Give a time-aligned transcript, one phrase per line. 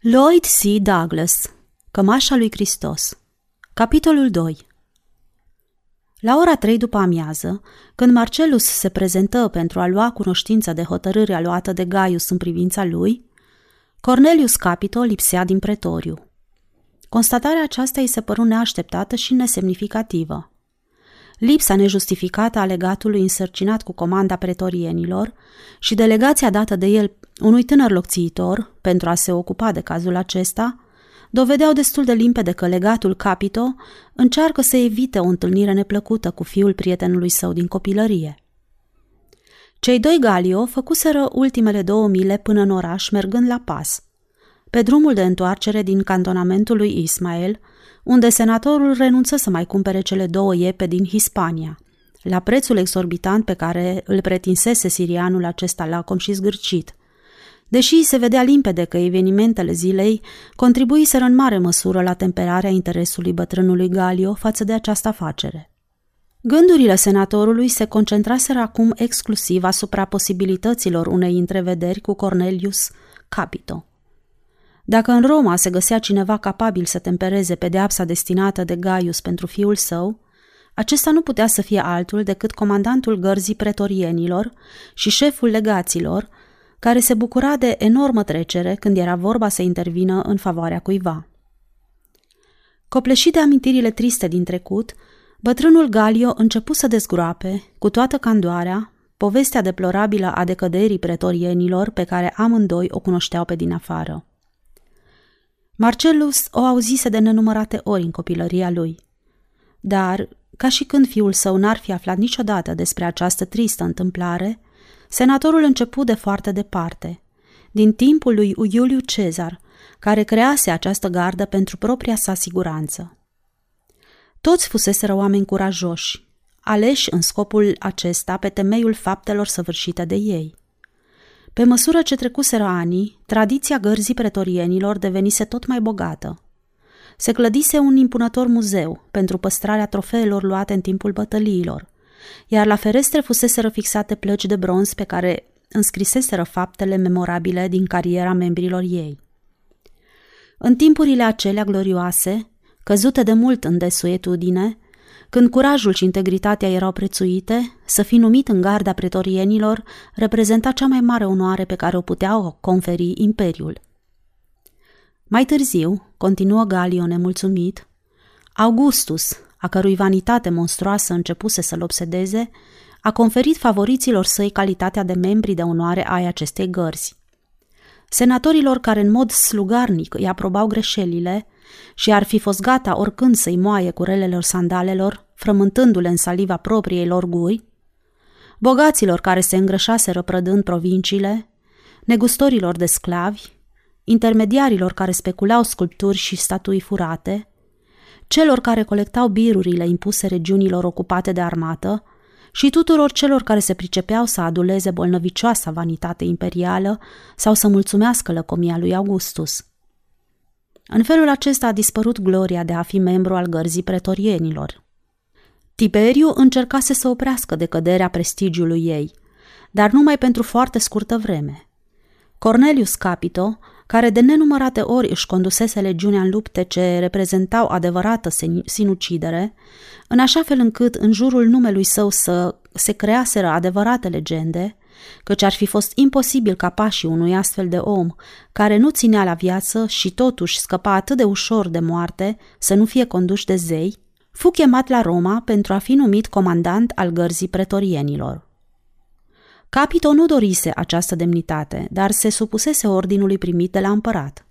[0.00, 0.80] Lloyd C.
[0.82, 1.54] Douglas
[1.90, 3.18] Cămașa lui Hristos
[3.74, 4.66] Capitolul 2
[6.20, 7.62] La ora trei după amiază,
[7.94, 12.84] când Marcelus se prezentă pentru a lua cunoștință de hotărârea luată de Gaius în privința
[12.84, 13.24] lui,
[14.00, 16.16] Cornelius Capito lipsea din pretoriu.
[17.08, 20.52] Constatarea aceasta îi se păru neașteptată și nesemnificativă.
[21.38, 25.32] Lipsa nejustificată a legatului însărcinat cu comanda pretorienilor
[25.78, 30.78] și delegația dată de el unui tânăr locțiitor pentru a se ocupa de cazul acesta,
[31.30, 33.74] dovedeau destul de limpede că legatul Capito
[34.12, 38.42] încearcă să evite o întâlnire neplăcută cu fiul prietenului său din copilărie.
[39.80, 44.02] Cei doi Galio făcuseră ultimele două mile până în oraș, mergând la pas.
[44.70, 47.60] Pe drumul de întoarcere din cantonamentul lui Ismael,
[48.02, 51.78] unde senatorul renunță să mai cumpere cele două iepe din Hispania,
[52.22, 56.94] la prețul exorbitant pe care îl pretinsese sirianul acesta lacom și zgârcit.
[57.68, 60.20] Deși se vedea limpede că evenimentele zilei
[60.56, 65.70] contribuiseră în mare măsură la temperarea interesului bătrânului Galio față de această afacere.
[66.40, 72.90] Gândurile senatorului se concentraseră acum exclusiv asupra posibilităților unei întrevederi cu Cornelius
[73.28, 73.84] Capito.
[74.84, 79.76] Dacă în Roma se găsea cineva capabil să tempereze pedeapsa destinată de Gaius pentru fiul
[79.76, 80.18] său,
[80.74, 84.52] acesta nu putea să fie altul decât comandantul gărzii pretorienilor
[84.94, 86.28] și șeful legaților,
[86.78, 91.26] care se bucura de enormă trecere când era vorba să intervină în favoarea cuiva.
[92.88, 94.94] Copleșit de amintirile triste din trecut,
[95.40, 102.32] bătrânul Galio începu să dezgroape, cu toată candoarea, povestea deplorabilă a decăderii pretorienilor pe care
[102.36, 104.24] amândoi o cunoșteau pe din afară.
[105.76, 108.98] Marcellus o auzise de nenumărate ori în copilăria lui.
[109.80, 114.60] Dar, ca și când fiul său n-ar fi aflat niciodată despre această tristă întâmplare,
[115.08, 117.22] senatorul începu de foarte departe,
[117.70, 119.60] din timpul lui Iuliu Cezar,
[119.98, 123.16] care crease această gardă pentru propria sa siguranță.
[124.40, 126.26] Toți fuseseră oameni curajoși,
[126.60, 130.54] aleși în scopul acesta pe temeiul faptelor săvârșite de ei.
[131.52, 136.42] Pe măsură ce trecuseră anii, tradiția gărzii pretorienilor devenise tot mai bogată.
[137.16, 141.86] Se clădise un impunător muzeu pentru păstrarea trofeelor luate în timpul bătăliilor,
[142.46, 148.32] iar la ferestre fuseseră fixate plăci de bronz pe care înscriseseră faptele memorabile din cariera
[148.32, 149.20] membrilor ei.
[150.58, 152.50] În timpurile acelea glorioase,
[152.82, 154.78] căzute de mult în desuetudine,
[155.30, 159.82] când curajul și integritatea erau prețuite, să fi numit în garda pretorienilor
[160.14, 163.80] reprezenta cea mai mare onoare pe care o putea conferi imperiul.
[165.24, 167.88] Mai târziu, continuă Galio nemulțumit,
[168.52, 172.50] Augustus, a cărui vanitate monstruoasă începuse să-l obsedeze,
[173.00, 177.16] a conferit favoriților săi calitatea de membri de onoare ai acestei gărzi.
[178.08, 181.46] Senatorilor care în mod slugarnic îi aprobau greșelile,
[181.94, 187.06] și ar fi fost gata oricând să-i moaie cu relelor sandalelor, frământându-le în saliva propriei
[187.06, 187.64] lor guri,
[188.58, 191.48] bogaților care se îngrășaseră prădând provinciile,
[192.04, 193.52] negustorilor de sclavi,
[194.04, 197.47] intermediarilor care speculau sculpturi și statui furate,
[198.28, 202.02] celor care colectau birurile impuse regiunilor ocupate de armată
[202.52, 206.98] și tuturor celor care se pricepeau să aduleze bolnăvicioasa vanitate imperială
[207.36, 209.66] sau să mulțumească lăcomia lui Augustus.
[210.86, 214.82] În felul acesta a dispărut gloria de a fi membru al gărzii pretorienilor.
[215.74, 219.10] Tiberiu încercase să oprească decăderea prestigiului ei,
[219.70, 221.68] dar numai pentru foarte scurtă vreme.
[222.38, 223.58] Cornelius Capito,
[223.88, 228.28] care de nenumărate ori își condusese legiunea în lupte ce reprezentau adevărată
[228.64, 229.54] sinucidere,
[230.08, 234.76] în așa fel încât în jurul numelui său să se creaseră adevărate legende,
[235.24, 238.08] căci ar fi fost imposibil ca pașii unui astfel de om,
[238.52, 242.84] care nu ținea la viață și totuși scăpa atât de ușor de moarte, să nu
[242.84, 243.96] fie conduși de zei,
[244.30, 248.47] fu chemat la Roma pentru a fi numit comandant al gărzii pretorienilor.
[249.68, 254.46] Capito nu dorise această demnitate, dar se supusese ordinului primit de la împărat.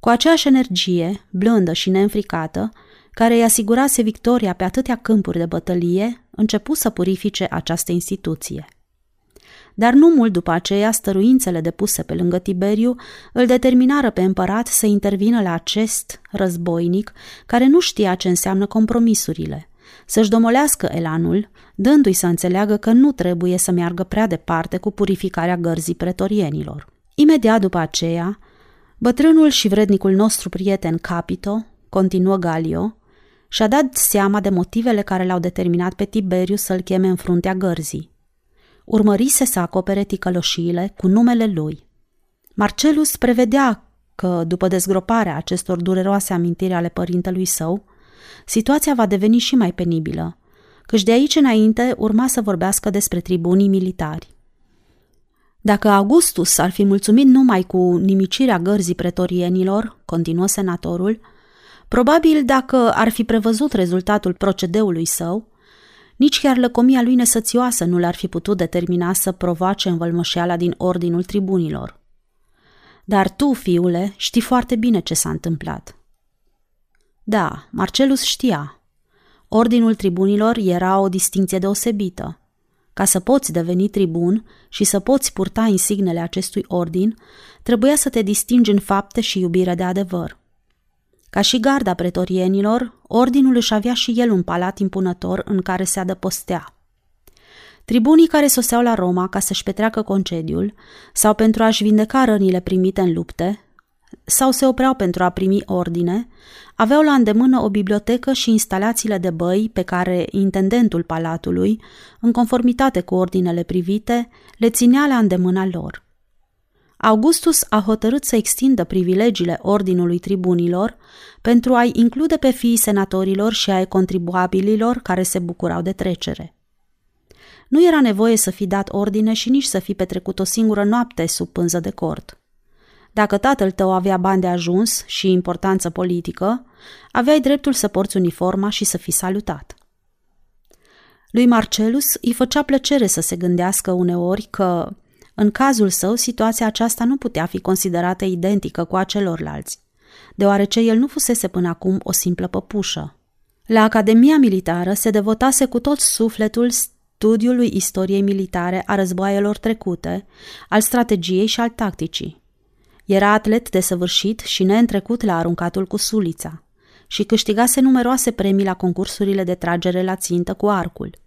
[0.00, 2.70] Cu aceeași energie, blândă și neînfricată,
[3.10, 8.66] care îi asigurase victoria pe atâtea câmpuri de bătălie, începu să purifice această instituție–
[9.74, 12.96] dar nu mult după aceea stăruințele depuse pe lângă Tiberiu
[13.32, 17.12] îl determinară pe împărat să intervină la acest războinic
[17.46, 19.69] care nu știa ce înseamnă compromisurile,
[20.10, 25.56] să-și domolească elanul, dându-i să înțeleagă că nu trebuie să meargă prea departe cu purificarea
[25.56, 26.86] gărzii pretorienilor.
[27.14, 28.38] Imediat după aceea,
[28.98, 32.96] bătrânul și vrednicul nostru prieten Capito, continuă Galio,
[33.48, 38.10] și-a dat seama de motivele care l-au determinat pe Tiberiu să-l cheme în fruntea gărzii
[38.90, 41.88] urmărise să acopere ticăloșiile cu numele lui.
[42.54, 43.84] Marcelus prevedea
[44.14, 47.84] că, după dezgroparea acestor dureroase amintiri ale părintelui său,
[48.46, 50.38] situația va deveni și mai penibilă,
[50.82, 54.34] căci de aici înainte urma să vorbească despre tribunii militari.
[55.60, 61.20] Dacă Augustus ar fi mulțumit numai cu nimicirea gărzii pretorienilor, continuă senatorul,
[61.88, 65.48] probabil dacă ar fi prevăzut rezultatul procedeului său,
[66.16, 71.24] nici chiar lăcomia lui nesățioasă nu l-ar fi putut determina să provoace învălmășeala din ordinul
[71.24, 72.00] tribunilor.
[73.04, 75.99] Dar tu, fiule, știi foarte bine ce s-a întâmplat.
[77.22, 78.80] Da, Marcelus știa.
[79.48, 82.38] Ordinul tribunilor era o distinție deosebită.
[82.92, 87.16] Ca să poți deveni tribun și să poți purta insignele acestui ordin,
[87.62, 90.38] trebuia să te distingi în fapte și iubire de adevăr.
[91.30, 96.00] Ca și garda pretorienilor, ordinul își avea și el un palat impunător în care se
[96.00, 96.74] adăpostea.
[97.84, 100.74] Tribunii care soseau la Roma ca să-și petreacă concediul
[101.12, 103.64] sau pentru a-și vindeca rănile primite în lupte,
[104.30, 106.28] sau se opreau pentru a primi ordine,
[106.74, 111.80] aveau la îndemână o bibliotecă și instalațiile de băi pe care intendentul palatului,
[112.20, 114.28] în conformitate cu ordinele privite,
[114.58, 116.04] le ținea la îndemâna lor.
[116.96, 120.96] Augustus a hotărât să extindă privilegiile ordinului tribunilor
[121.40, 126.54] pentru a-i include pe fiii senatorilor și ai contribuabililor care se bucurau de trecere.
[127.68, 131.26] Nu era nevoie să fi dat ordine și nici să fi petrecut o singură noapte
[131.26, 132.39] sub pânză de cort.
[133.12, 136.64] Dacă tatăl tău avea bani de ajuns și importanță politică,
[137.10, 139.74] aveai dreptul să porți uniforma și să fii salutat.
[141.30, 144.88] Lui Marcelus îi făcea plăcere să se gândească uneori că,
[145.34, 149.78] în cazul său, situația aceasta nu putea fi considerată identică cu a celorlalți,
[150.34, 153.14] deoarece el nu fusese până acum o simplă păpușă.
[153.66, 160.26] La Academia Militară se devotase cu tot sufletul studiului istoriei militare a războaielor trecute,
[160.68, 162.39] al strategiei și al tacticii.
[163.12, 166.62] Era atlet desăvârșit și neîntrecut la aruncatul cu sulița
[167.06, 171.18] și câștigase numeroase premii la concursurile de tragere la țintă cu arcul.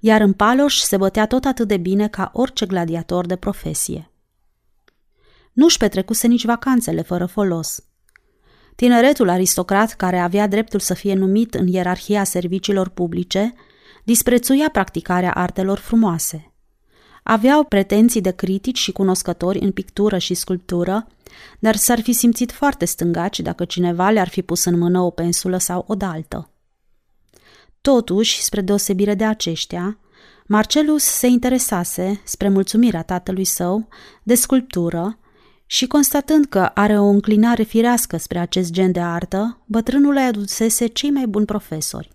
[0.00, 4.10] Iar în Paloș se bătea tot atât de bine ca orice gladiator de profesie.
[5.52, 7.84] Nu-și petrecuse nici vacanțele fără folos.
[8.76, 13.54] Tineretul aristocrat care avea dreptul să fie numit în ierarhia serviciilor publice
[14.04, 16.44] disprețuia practicarea artelor frumoase–
[17.22, 21.06] Aveau pretenții de critici și cunoscători în pictură și sculptură,
[21.58, 25.58] dar s-ar fi simțit foarte stângaci dacă cineva le-ar fi pus în mână o pensulă
[25.58, 26.50] sau o daltă.
[27.80, 29.98] Totuși, spre deosebire de aceștia,
[30.46, 33.88] Marcelus se interesase, spre mulțumirea tatălui său,
[34.22, 35.18] de sculptură
[35.66, 40.86] și constatând că are o înclinare firească spre acest gen de artă, bătrânul îi adusese
[40.86, 42.10] cei mai buni profesori.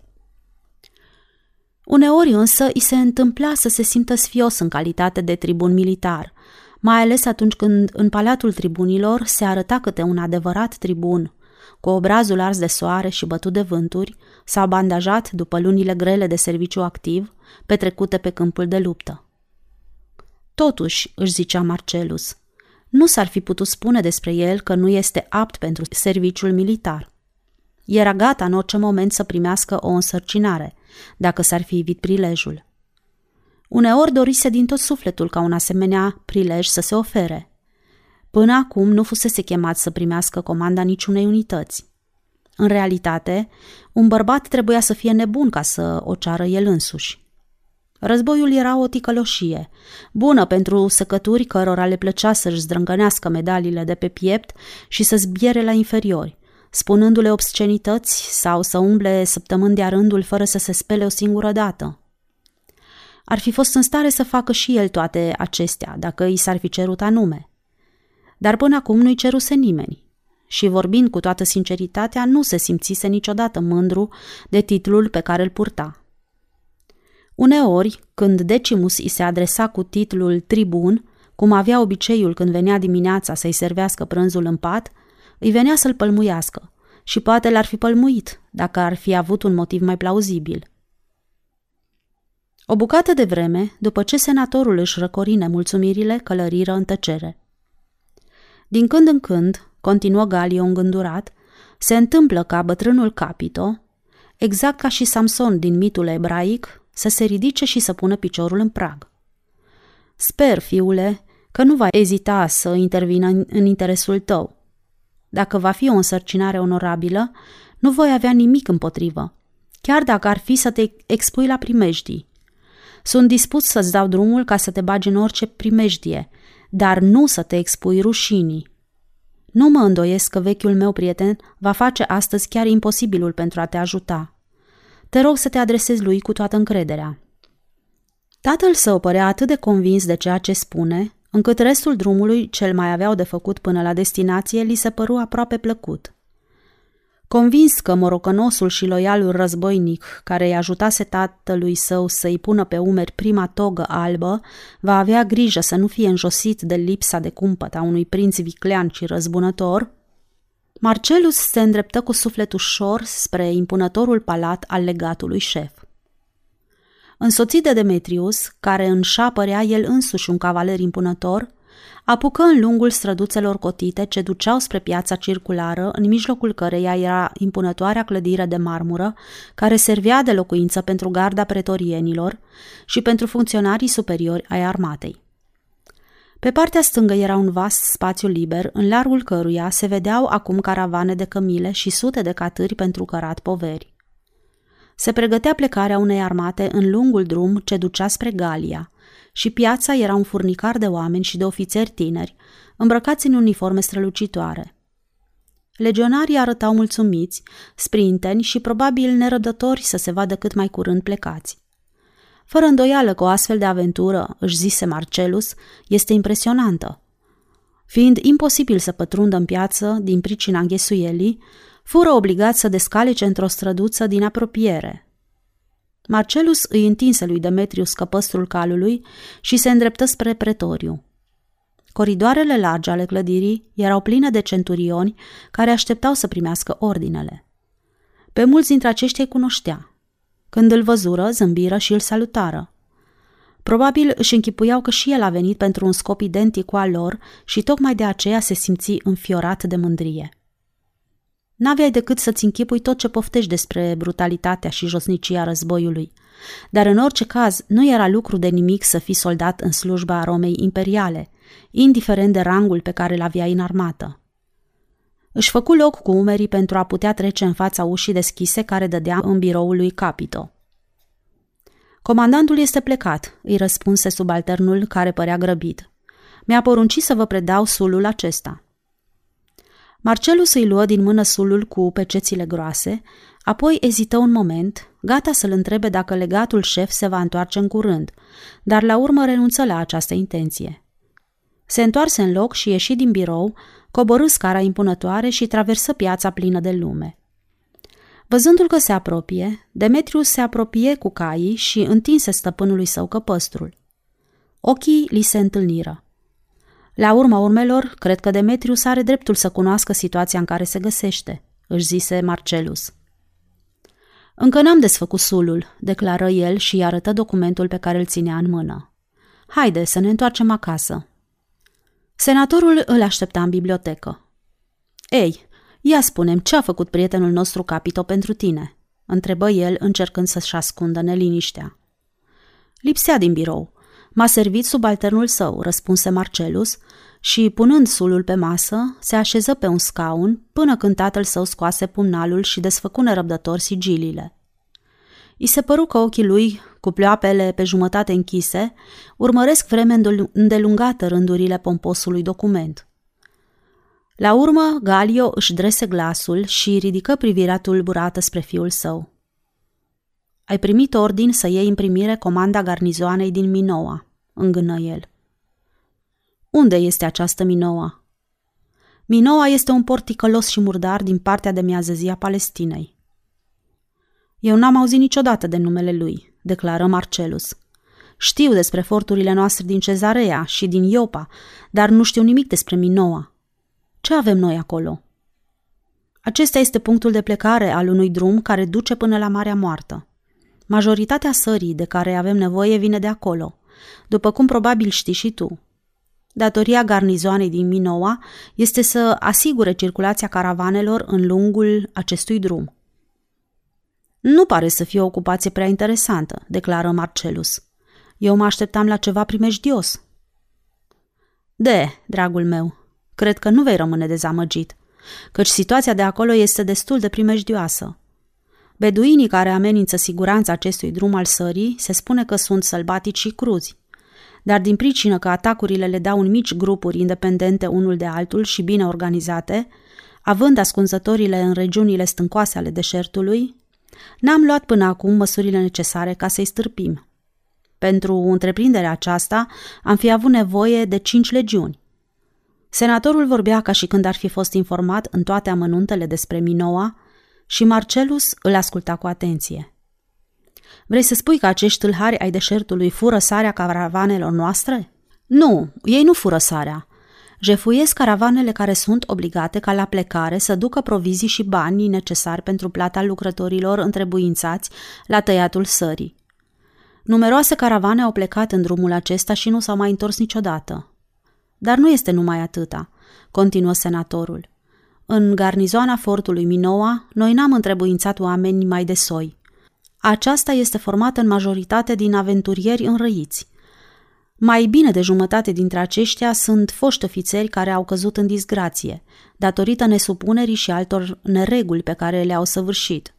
[1.86, 6.32] Uneori însă îi se întâmpla să se simtă sfios în calitate de tribun militar,
[6.80, 11.32] mai ales atunci când în palatul tribunilor se arăta câte un adevărat tribun,
[11.80, 16.36] cu obrazul ars de soare și bătut de vânturi, sau bandajat după lunile grele de
[16.36, 17.34] serviciu activ,
[17.66, 19.24] petrecute pe câmpul de luptă.
[20.54, 22.36] Totuși, își zicea Marcelus,
[22.88, 27.12] nu s-ar fi putut spune despre el că nu este apt pentru serviciul militar.
[27.84, 30.75] Era gata în orice moment să primească o însărcinare,
[31.16, 32.64] dacă s-ar fi evit prilejul.
[33.68, 37.50] Uneori dorise din tot sufletul ca un asemenea prilej să se ofere.
[38.30, 41.90] Până acum nu fusese chemat să primească comanda niciunei unități.
[42.56, 43.48] În realitate,
[43.92, 47.24] un bărbat trebuia să fie nebun ca să o ceară el însuși.
[48.00, 49.70] Războiul era o ticăloșie,
[50.12, 54.56] bună pentru săcături cărora le plăcea să-și zdrângănească medaliile de pe piept
[54.88, 56.36] și să zbiere la inferiori,
[56.70, 61.98] spunându-le obscenități sau să umble săptămâni de rândul fără să se spele o singură dată.
[63.24, 66.68] Ar fi fost în stare să facă și el toate acestea, dacă i s-ar fi
[66.68, 67.48] cerut anume.
[68.38, 70.04] Dar până acum nu-i ceruse nimeni
[70.46, 74.08] și vorbind cu toată sinceritatea, nu se simțise niciodată mândru
[74.50, 76.00] de titlul pe care îl purta.
[77.34, 81.04] Uneori, când Decimus îi se adresa cu titlul tribun,
[81.34, 84.92] cum avea obiceiul când venea dimineața să-i servească prânzul în pat,
[85.38, 89.82] îi venea să-l pălmuiască și poate l-ar fi pălmuit dacă ar fi avut un motiv
[89.82, 90.70] mai plauzibil.
[92.66, 97.40] O bucată de vreme, după ce senatorul își răcorine mulțumirile, călăriră în tăcere.
[98.68, 101.32] Din când în când, continuă Galio îngândurat,
[101.78, 103.80] se întâmplă ca bătrânul Capito,
[104.36, 108.68] exact ca și Samson din mitul ebraic, să se ridice și să pună piciorul în
[108.68, 109.10] prag.
[110.16, 111.20] Sper, fiule,
[111.52, 114.55] că nu va ezita să intervină în interesul tău,
[115.36, 117.30] dacă va fi o însărcinare onorabilă,
[117.78, 119.34] nu voi avea nimic împotrivă,
[119.80, 122.26] chiar dacă ar fi să te expui la primejdii.
[123.02, 126.28] Sunt dispus să-ți dau drumul ca să te bagi în orice primejdie,
[126.70, 128.68] dar nu să te expui rușinii.
[129.52, 133.76] Nu mă îndoiesc că vechiul meu prieten va face astăzi chiar imposibilul pentru a te
[133.76, 134.34] ajuta.
[135.08, 137.18] Te rog să te adresezi lui cu toată încrederea.
[138.40, 142.92] Tatăl său părea atât de convins de ceea ce spune, încât restul drumului cel mai
[142.92, 146.10] aveau de făcut până la destinație li se păru aproape plăcut.
[147.28, 153.12] Convins că morocănosul și loialul războinic, care îi ajutase tatălui său să-i pună pe umeri
[153.12, 154.40] prima togă albă,
[154.80, 158.88] va avea grijă să nu fie înjosit de lipsa de cumpăt a unui prinț viclean
[158.92, 159.94] și răzbunător,
[160.80, 165.72] Marcelus se îndreptă cu suflet ușor spre impunătorul palat al legatului șef.
[167.18, 169.00] Însoțit de Demetrius, care în
[169.34, 171.48] părea el însuși un cavaler impunător,
[172.04, 178.04] apucă în lungul străduțelor cotite ce duceau spre piața circulară, în mijlocul căreia era impunătoarea
[178.04, 179.14] clădire de marmură,
[179.54, 182.38] care servea de locuință pentru garda pretorienilor
[182.86, 185.24] și pentru funcționarii superiori ai armatei.
[186.38, 191.14] Pe partea stângă era un vast spațiu liber, în largul căruia se vedeau acum caravane
[191.14, 193.95] de cămile și sute de catâri pentru cărat poveri.
[194.98, 198.90] Se pregătea plecarea unei armate în lungul drum ce ducea spre Galia
[199.32, 202.36] și piața era un furnicar de oameni și de ofițeri tineri,
[202.76, 204.76] îmbrăcați în uniforme strălucitoare.
[205.76, 207.42] Legionarii arătau mulțumiți,
[207.74, 211.58] sprinteni și probabil nerăbdători să se vadă cât mai curând plecați.
[212.44, 215.54] Fără îndoială că o astfel de aventură, își zise Marcelus,
[215.88, 217.00] este impresionantă.
[217.86, 221.38] Fiind imposibil să pătrundă în piață din pricina înghesuielii,
[221.86, 225.08] fură obligați să descalece într-o străduță din apropiere.
[226.08, 229.06] Marcelus îi întinse lui Demetrius căpăstrul calului
[229.40, 231.02] și se îndreptă spre pretoriu.
[231.92, 235.14] Coridoarele largi ale clădirii erau pline de centurioni
[235.50, 237.44] care așteptau să primească ordinele.
[238.32, 239.94] Pe mulți dintre aceștia îi cunoștea.
[240.48, 242.72] Când îl văzură, zâmbiră și îl salutară.
[243.62, 247.18] Probabil își închipuiau că și el a venit pentru un scop identic cu al lor
[247.44, 250.30] și tocmai de aceea se simți înfiorat de mândrie.
[251.56, 256.12] N-aveai decât să-ți închipui tot ce poftești despre brutalitatea și josnicia războiului.
[256.70, 260.54] Dar în orice caz, nu era lucru de nimic să fii soldat în slujba Romei
[260.58, 261.30] imperiale,
[261.70, 264.20] indiferent de rangul pe care l aveai în armată.
[265.32, 269.20] Își făcu loc cu umerii pentru a putea trece în fața ușii deschise care dădea
[269.22, 270.50] în biroul lui Capito.
[272.02, 275.90] Comandantul este plecat, îi răspunse subalternul care părea grăbit.
[276.44, 278.62] Mi-a poruncit să vă predau sulul acesta.
[280.06, 283.02] Marcelus îi luă din mână sulul cu pecețile groase,
[283.42, 288.10] apoi ezită un moment, gata să-l întrebe dacă legatul șef se va întoarce în curând,
[288.62, 290.84] dar la urmă renunță la această intenție.
[291.64, 293.54] Se întoarse în loc și ieși din birou,
[293.90, 297.18] coborâ scara impunătoare și traversă piața plină de lume.
[298.26, 303.76] Văzându-l că se apropie, Demetrius se apropie cu caii și întinse stăpânului său căpăstrul.
[304.60, 306.05] Ochii li se întâlniră.
[306.96, 311.42] La urma urmelor, cred că Demetrius are dreptul să cunoască situația în care se găsește,
[311.66, 312.92] își zise Marcelus.
[314.34, 318.50] Încă n-am desfăcut sulul, declară el și îi arătă documentul pe care îl ținea în
[318.50, 318.92] mână.
[319.46, 321.06] Haide să ne întoarcem acasă.
[322.14, 324.30] Senatorul îl aștepta în bibliotecă.
[325.08, 325.48] Ei,
[325.80, 331.00] ia spunem ce a făcut prietenul nostru Capito pentru tine, întrebă el încercând să-și ascundă
[331.00, 331.78] neliniștea.
[332.80, 333.72] Lipsea din birou.
[334.18, 336.76] M-a servit subalternul său, răspunse Marcelus,
[337.20, 341.86] și, punând sulul pe masă, se așeză pe un scaun până când tatăl său scoase
[341.86, 344.36] pumnalul și desfăcu nerăbdător sigiliile.
[345.36, 348.74] I se păru că ochii lui, cu pleoapele pe jumătate închise,
[349.16, 350.00] urmăresc vreme
[350.32, 352.88] îndelungată rândurile pomposului document.
[354.14, 359.12] La urmă, Galio își drese glasul și ridică privirea tulburată spre fiul său.
[360.44, 364.05] Ai primit ordin să iei în primire comanda garnizoanei din Minoa,
[364.36, 365.08] îngână el.
[366.50, 368.04] Unde este această Minoa?
[369.06, 372.96] Minoa este un port ticălos și murdar din partea de miază zi a Palestinei.
[374.38, 377.56] Eu n-am auzit niciodată de numele lui, declară Marcelus.
[378.18, 381.28] Știu despre forturile noastre din Cezarea și din Iopa,
[381.70, 383.32] dar nu știu nimic despre Minoa.
[384.00, 385.02] Ce avem noi acolo?
[386.20, 390.06] Acesta este punctul de plecare al unui drum care duce până la Marea Moartă.
[390.66, 393.58] Majoritatea sării de care avem nevoie vine de acolo,
[394.08, 395.58] după cum probabil știi și tu.
[396.32, 402.74] Datoria garnizoanei din Minoa este să asigure circulația caravanelor în lungul acestui drum.
[404.20, 407.62] Nu pare să fie o ocupație prea interesantă, declară Marcelus.
[408.18, 410.00] Eu mă așteptam la ceva primejdios.
[411.54, 412.74] De, dragul meu,
[413.14, 414.76] cred că nu vei rămâne dezamăgit,
[415.32, 417.98] căci situația de acolo este destul de primejdioasă.
[418.76, 423.76] Beduinii care amenință siguranța acestui drum al sării se spune că sunt sălbatici și cruzi.
[424.42, 428.62] dar din pricină că atacurile le dau în mici grupuri independente unul de altul și
[428.62, 429.68] bine organizate,
[430.22, 433.54] având ascunzătorile în regiunile stâncoase ale deșertului,
[434.20, 437.06] n-am luat până acum măsurile necesare ca să-i stârpim.
[437.78, 439.46] Pentru întreprinderea aceasta
[439.82, 441.78] am fi avut nevoie de cinci legiuni.
[442.68, 446.96] Senatorul vorbea ca și când ar fi fost informat în toate amănuntele despre Minoa
[447.46, 449.74] și Marcelus îl asculta cu atenție.
[450.86, 454.92] Vrei să spui că acești tâlhari ai deșertului fură sarea caravanelor noastre?
[455.26, 456.86] Nu, ei nu fură sarea.
[457.40, 462.68] Jefuiesc caravanele care sunt obligate ca la plecare să ducă provizii și banii necesari pentru
[462.68, 464.70] plata lucrătorilor întrebuințați
[465.06, 466.14] la tăiatul sării.
[467.02, 470.90] Numeroase caravane au plecat în drumul acesta și nu s-au mai întors niciodată.
[471.58, 472.90] Dar nu este numai atâta,
[473.30, 474.48] continuă senatorul.
[475.06, 479.36] În garnizoana fortului Minoa, noi n-am întrebuințat oameni mai de soi.
[479.98, 483.48] Aceasta este formată în majoritate din aventurieri înrăiți.
[484.36, 489.02] Mai bine de jumătate dintre aceștia sunt foști ofițeri care au căzut în disgrație,
[489.36, 493.14] datorită nesupunerii și altor nereguli pe care le-au săvârșit.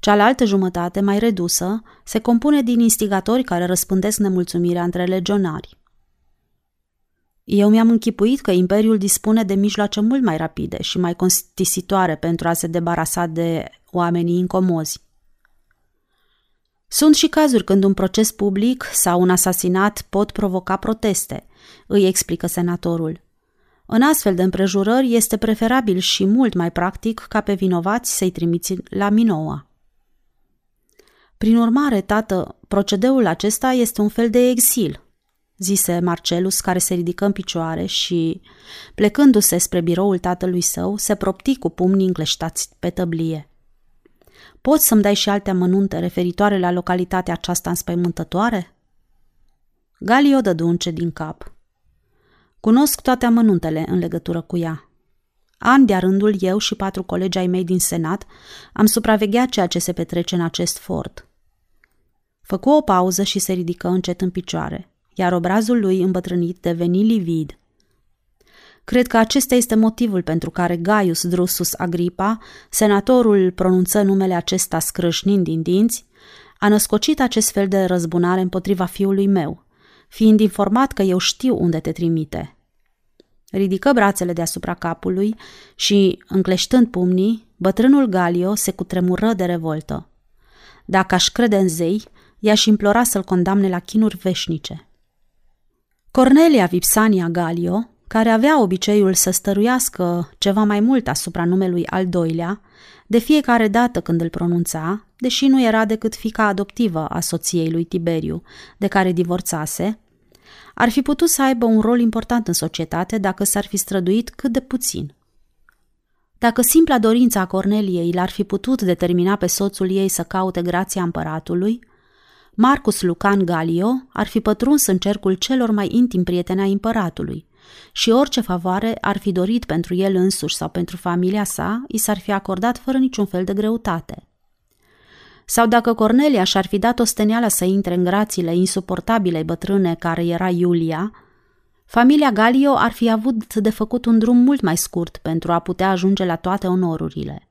[0.00, 5.77] Cealaltă jumătate, mai redusă, se compune din instigatori care răspândesc nemulțumirea între legionari.
[7.50, 12.48] Eu mi-am închipuit că Imperiul dispune de mijloace mult mai rapide și mai constisitoare pentru
[12.48, 15.00] a se debarasa de oamenii incomozi.
[16.88, 21.46] Sunt și cazuri când un proces public sau un asasinat pot provoca proteste,
[21.86, 23.20] îi explică senatorul.
[23.86, 28.74] În astfel de împrejurări este preferabil și mult mai practic ca pe vinovați să-i trimiți
[28.88, 29.66] la Minoa.
[31.38, 35.02] Prin urmare, tată, procedeul acesta este un fel de exil,
[35.58, 38.40] zise Marcelus, care se ridică în picioare și,
[38.94, 43.48] plecându-se spre biroul tatălui său, se propti cu pumnii încleștați pe tăblie.
[44.60, 48.74] Poți să-mi dai și alte amănunte referitoare la localitatea aceasta înspăimântătoare?
[49.98, 51.52] Galio dădu un din cap.
[52.60, 54.88] Cunosc toate amănuntele în legătură cu ea.
[55.58, 58.26] An de rândul eu și patru colegi ai mei din Senat
[58.72, 61.28] am supravegheat ceea ce se petrece în acest fort.
[62.40, 64.87] Făcu o pauză și se ridică încet în picioare,
[65.18, 67.58] iar obrazul lui îmbătrânit deveni livid.
[68.84, 72.38] Cred că acesta este motivul pentru care Gaius Drusus Agripa,
[72.70, 76.06] senatorul pronunță numele acesta scrâșnind din dinți,
[76.58, 79.64] a născocit acest fel de răzbunare împotriva fiului meu,
[80.08, 82.56] fiind informat că eu știu unde te trimite.
[83.50, 85.34] Ridică brațele deasupra capului
[85.74, 90.08] și, încleștând pumnii, bătrânul Galio se cutremură de revoltă.
[90.84, 92.04] Dacă aș crede în zei,
[92.38, 94.87] i-aș implora să-l condamne la chinuri veșnice.
[96.18, 102.60] Cornelia Vipsania Galio, care avea obiceiul să stăruiască ceva mai mult asupra numelui al doilea,
[103.06, 107.84] de fiecare dată când îl pronunța, deși nu era decât fica adoptivă a soției lui
[107.84, 108.42] Tiberiu,
[108.76, 109.98] de care divorțase,
[110.74, 114.52] ar fi putut să aibă un rol important în societate dacă s-ar fi străduit cât
[114.52, 115.14] de puțin.
[116.38, 121.02] Dacă simpla dorința a Corneliei l-ar fi putut determina pe soțul ei să caute grația
[121.02, 121.80] împăratului,
[122.60, 127.46] Marcus Lucan Galio ar fi pătruns în cercul celor mai intim prieteni ai împăratului
[127.92, 132.18] și orice favoare ar fi dorit pentru el însuși sau pentru familia sa, i s-ar
[132.18, 134.28] fi acordat fără niciun fel de greutate.
[135.44, 140.48] Sau dacă Cornelia și-ar fi dat osteneala să intre în grațiile insuportabile bătrâne care era
[140.48, 141.12] Iulia,
[141.84, 145.90] familia Galio ar fi avut de făcut un drum mult mai scurt pentru a putea
[145.90, 147.48] ajunge la toate onorurile.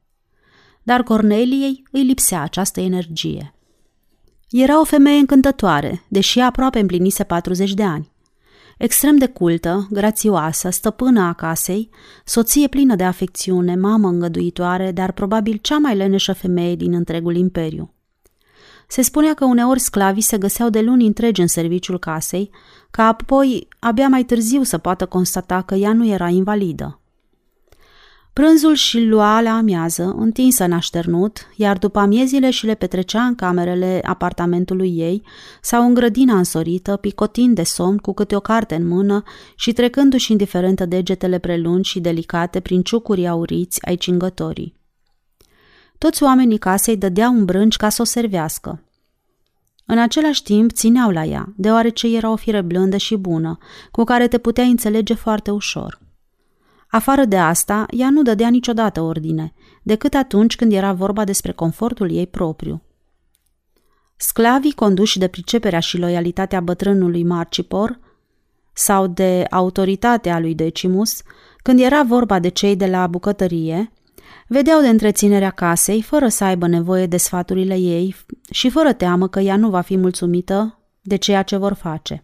[0.83, 3.51] Dar Corneliei îi lipsea această energie.
[4.49, 8.11] Era o femeie încântătoare, deși aproape împlinise 40 de ani.
[8.77, 11.89] Extrem de cultă, grațioasă, stăpână a casei,
[12.25, 17.93] soție plină de afecțiune, mamă îngăduitoare, dar probabil cea mai leneșă femeie din întregul imperiu.
[18.87, 22.49] Se spunea că uneori sclavii se găseau de luni întregi în serviciul casei,
[22.91, 26.99] ca apoi abia mai târziu să poată constata că ea nu era invalidă.
[28.37, 33.35] Prânzul și lua la amiază, întinsă în așternut, iar după amiezile și le petrecea în
[33.35, 35.23] camerele apartamentului ei
[35.61, 39.23] sau în grădina însorită, picotind de somn cu câte o carte în mână
[39.55, 44.75] și trecându-și indiferentă degetele prelungi și delicate prin ciucuri auriți ai cingătorii.
[45.97, 48.83] Toți oamenii casei dădeau un brânci ca să o servească.
[49.85, 53.57] În același timp țineau la ea, deoarece era o fire blândă și bună,
[53.91, 55.99] cu care te puteai înțelege foarte ușor–
[56.89, 62.11] Afară de asta, ea nu dădea niciodată ordine, decât atunci când era vorba despre confortul
[62.11, 62.81] ei propriu.
[64.15, 67.99] Sclavii conduși de priceperea și loialitatea bătrânului Marcipor
[68.73, 71.21] sau de autoritatea lui Decimus,
[71.57, 73.91] când era vorba de cei de la bucătărie,
[74.47, 78.15] vedeau de întreținerea casei fără să aibă nevoie de sfaturile ei
[78.51, 82.23] și fără teamă că ea nu va fi mulțumită de ceea ce vor face.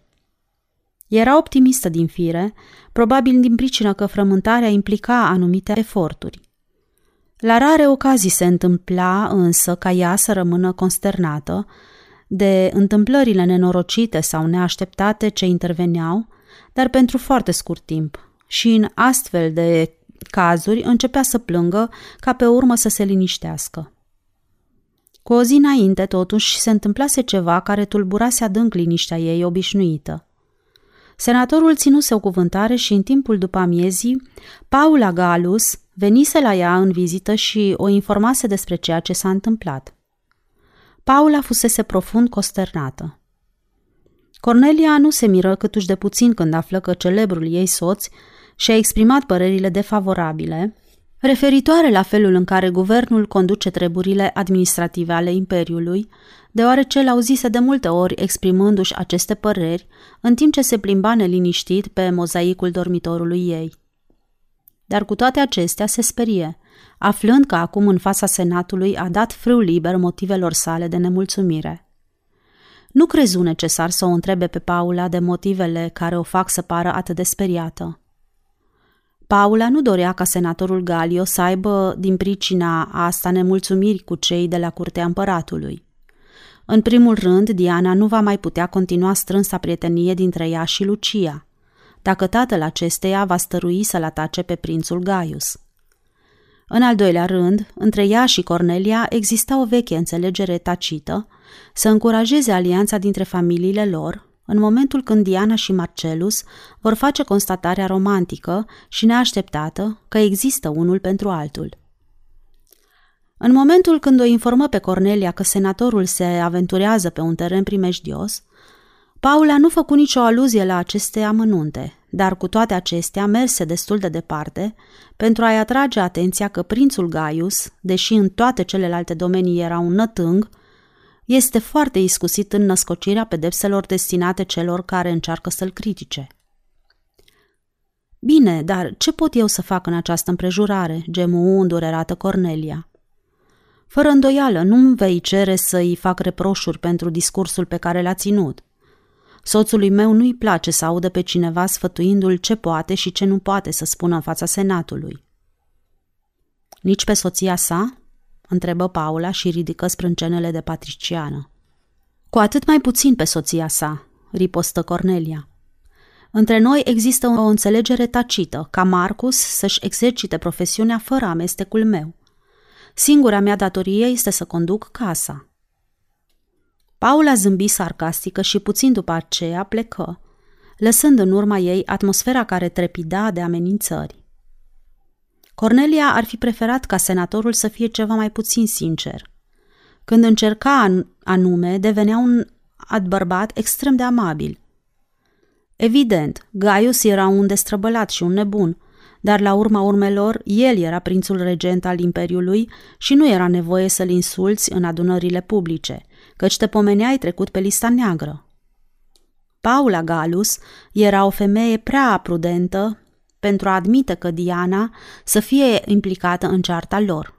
[1.08, 2.54] Era optimistă din fire,
[2.94, 6.40] probabil din pricină că frământarea implica anumite eforturi.
[7.38, 11.66] La rare ocazii se întâmpla însă ca ea să rămână consternată
[12.28, 16.28] de întâmplările nenorocite sau neașteptate ce interveneau,
[16.74, 18.30] dar pentru foarte scurt timp.
[18.48, 19.94] Și în astfel de
[20.30, 23.92] cazuri începea să plângă ca pe urmă să se liniștească.
[25.24, 30.28] Cu o zi înainte, totuși, se întâmplase ceva care tulburase adânc liniștea ei obișnuită.
[31.18, 34.22] Senatorul ținuse o cuvântare și în timpul după amiezii,
[34.70, 39.96] Paula Galus venise la ea în vizită și o informase despre ceea ce s-a întâmplat.
[41.04, 43.18] Paula fusese profund consternată.
[44.40, 48.08] Cornelia nu se miră câtuși de puțin când află că celebrul ei soț
[48.56, 50.76] și-a exprimat părerile defavorabile,
[51.28, 56.10] referitoare la felul în care guvernul conduce treburile administrative ale Imperiului,
[56.52, 59.88] deoarece l-auzise de multe ori exprimându-și aceste păreri,
[60.22, 63.74] în timp ce se plimba neliniștit pe mozaicul dormitorului ei.
[64.86, 66.58] Dar cu toate acestea se sperie,
[66.98, 71.90] aflând că acum în fața senatului a dat frâu liber motivelor sale de nemulțumire.
[72.92, 76.94] Nu crezu necesar să o întrebe pe Paula de motivele care o fac să pară
[76.94, 78.03] atât de speriată.
[79.28, 84.58] Paula nu dorea ca senatorul Galio să aibă din pricina asta nemulțumiri cu cei de
[84.58, 85.86] la curtea împăratului.
[86.66, 91.46] În primul rând, Diana nu va mai putea continua strânsa prietenie dintre ea și Lucia,
[92.02, 95.58] dacă tatăl acesteia va stărui să-l atace pe prințul Gaius.
[96.68, 101.28] În al doilea rând, între ea și Cornelia exista o veche înțelegere tacită
[101.74, 106.44] să încurajeze alianța dintre familiile lor, în momentul când Diana și Marcelus
[106.80, 111.78] vor face constatarea romantică și neașteptată că există unul pentru altul.
[113.38, 118.44] În momentul când o informă pe Cornelia că senatorul se aventurează pe un teren primejdios,
[119.20, 124.10] Paula nu făcu nicio aluzie la aceste amănunte, dar cu toate acestea merse destul de
[124.10, 124.76] departe
[125.16, 130.50] pentru a-i atrage atenția că prințul Gaius, deși în toate celelalte domenii era un nătâng,
[131.26, 136.28] este foarte iscusit în născocirea pedepselor destinate celor care încearcă să-l critique.
[138.20, 142.88] Bine, dar ce pot eu să fac în această împrejurare?" gemu îndurerată Cornelia.
[143.88, 148.64] Fără îndoială, nu-mi vei cere să-i fac reproșuri pentru discursul pe care l-a ținut.
[149.44, 153.72] Soțului meu nu-i place să audă pe cineva sfătuindu-l ce poate și ce nu poate
[153.72, 155.24] să spună în fața senatului.
[156.82, 157.98] Nici pe soția sa?
[158.50, 161.50] Întrebă Paula și ridică sprâncenele de patriciană.
[162.30, 165.48] Cu atât mai puțin pe soția sa, ripostă Cornelia.
[166.32, 172.16] Între noi există o înțelegere tacită, ca Marcus să-și exercite profesiunea fără amestecul meu.
[172.94, 175.48] Singura mea datorie este să conduc casa.
[176.98, 180.20] Paula zâmbi sarcastică și puțin după aceea plecă,
[180.78, 184.23] lăsând în urma ei atmosfera care trepida de amenințări.
[185.64, 189.30] Cornelia ar fi preferat ca senatorul să fie ceva mai puțin sincer.
[190.06, 192.46] Când încerca anume, devenea un
[193.08, 194.60] bărbat extrem de amabil.
[195.76, 198.78] Evident, Gaius era un destrăbălat și un nebun,
[199.22, 204.10] dar la urma urmelor, el era prințul regent al Imperiului și nu era nevoie să-l
[204.10, 206.06] insulți în adunările publice,
[206.38, 208.46] căci te pomeneai trecut pe lista neagră.
[209.62, 210.58] Paula Galus
[210.94, 213.03] era o femeie prea prudentă
[213.44, 217.34] pentru a admite că Diana să fie implicată în cearta lor.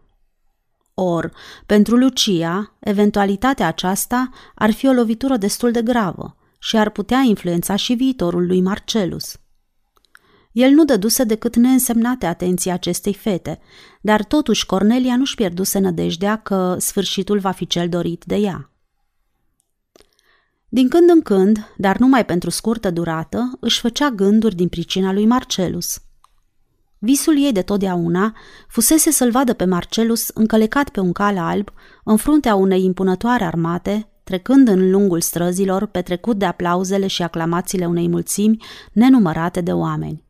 [0.94, 1.32] Or,
[1.66, 7.76] pentru Lucia, eventualitatea aceasta ar fi o lovitură destul de gravă și ar putea influența
[7.76, 9.36] și viitorul lui Marcelus.
[10.52, 13.60] El nu dăduse decât neînsemnate atenții acestei fete,
[14.00, 18.73] dar totuși Cornelia nu-și pierduse nădejdea că sfârșitul va fi cel dorit de ea.
[20.74, 25.26] Din când în când, dar numai pentru scurtă durată, își făcea gânduri din pricina lui
[25.26, 25.98] Marcelus.
[26.98, 28.34] Visul ei de totdeauna
[28.68, 31.72] fusese să-l vadă pe Marcelus încălecat pe un cal alb,
[32.04, 38.08] în fruntea unei impunătoare armate, trecând în lungul străzilor, petrecut de aplauzele și aclamațiile unei
[38.08, 40.22] mulțimi nenumărate de oameni.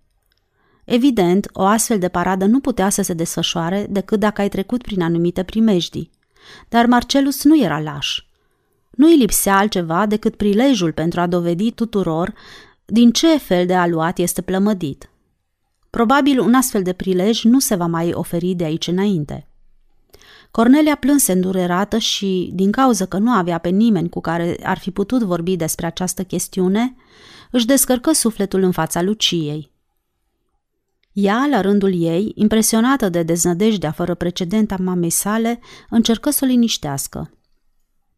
[0.84, 5.02] Evident, o astfel de paradă nu putea să se desfășoare decât dacă ai trecut prin
[5.02, 6.10] anumite primejdii.
[6.68, 8.24] Dar Marcelus nu era laș.
[8.96, 12.34] Nu îi lipsea altceva decât prilejul pentru a dovedi tuturor
[12.84, 15.10] din ce fel de aluat este plămădit.
[15.90, 19.48] Probabil un astfel de prilej nu se va mai oferi de aici înainte.
[20.50, 24.90] Cornelia plânse îndurerată și, din cauza că nu avea pe nimeni cu care ar fi
[24.90, 26.96] putut vorbi despre această chestiune,
[27.50, 29.72] își descărcă sufletul în fața Luciei.
[31.12, 36.46] Ea, la rândul ei, impresionată de deznădejdea fără precedent a mamei sale, încercă să o
[36.46, 37.30] liniștească.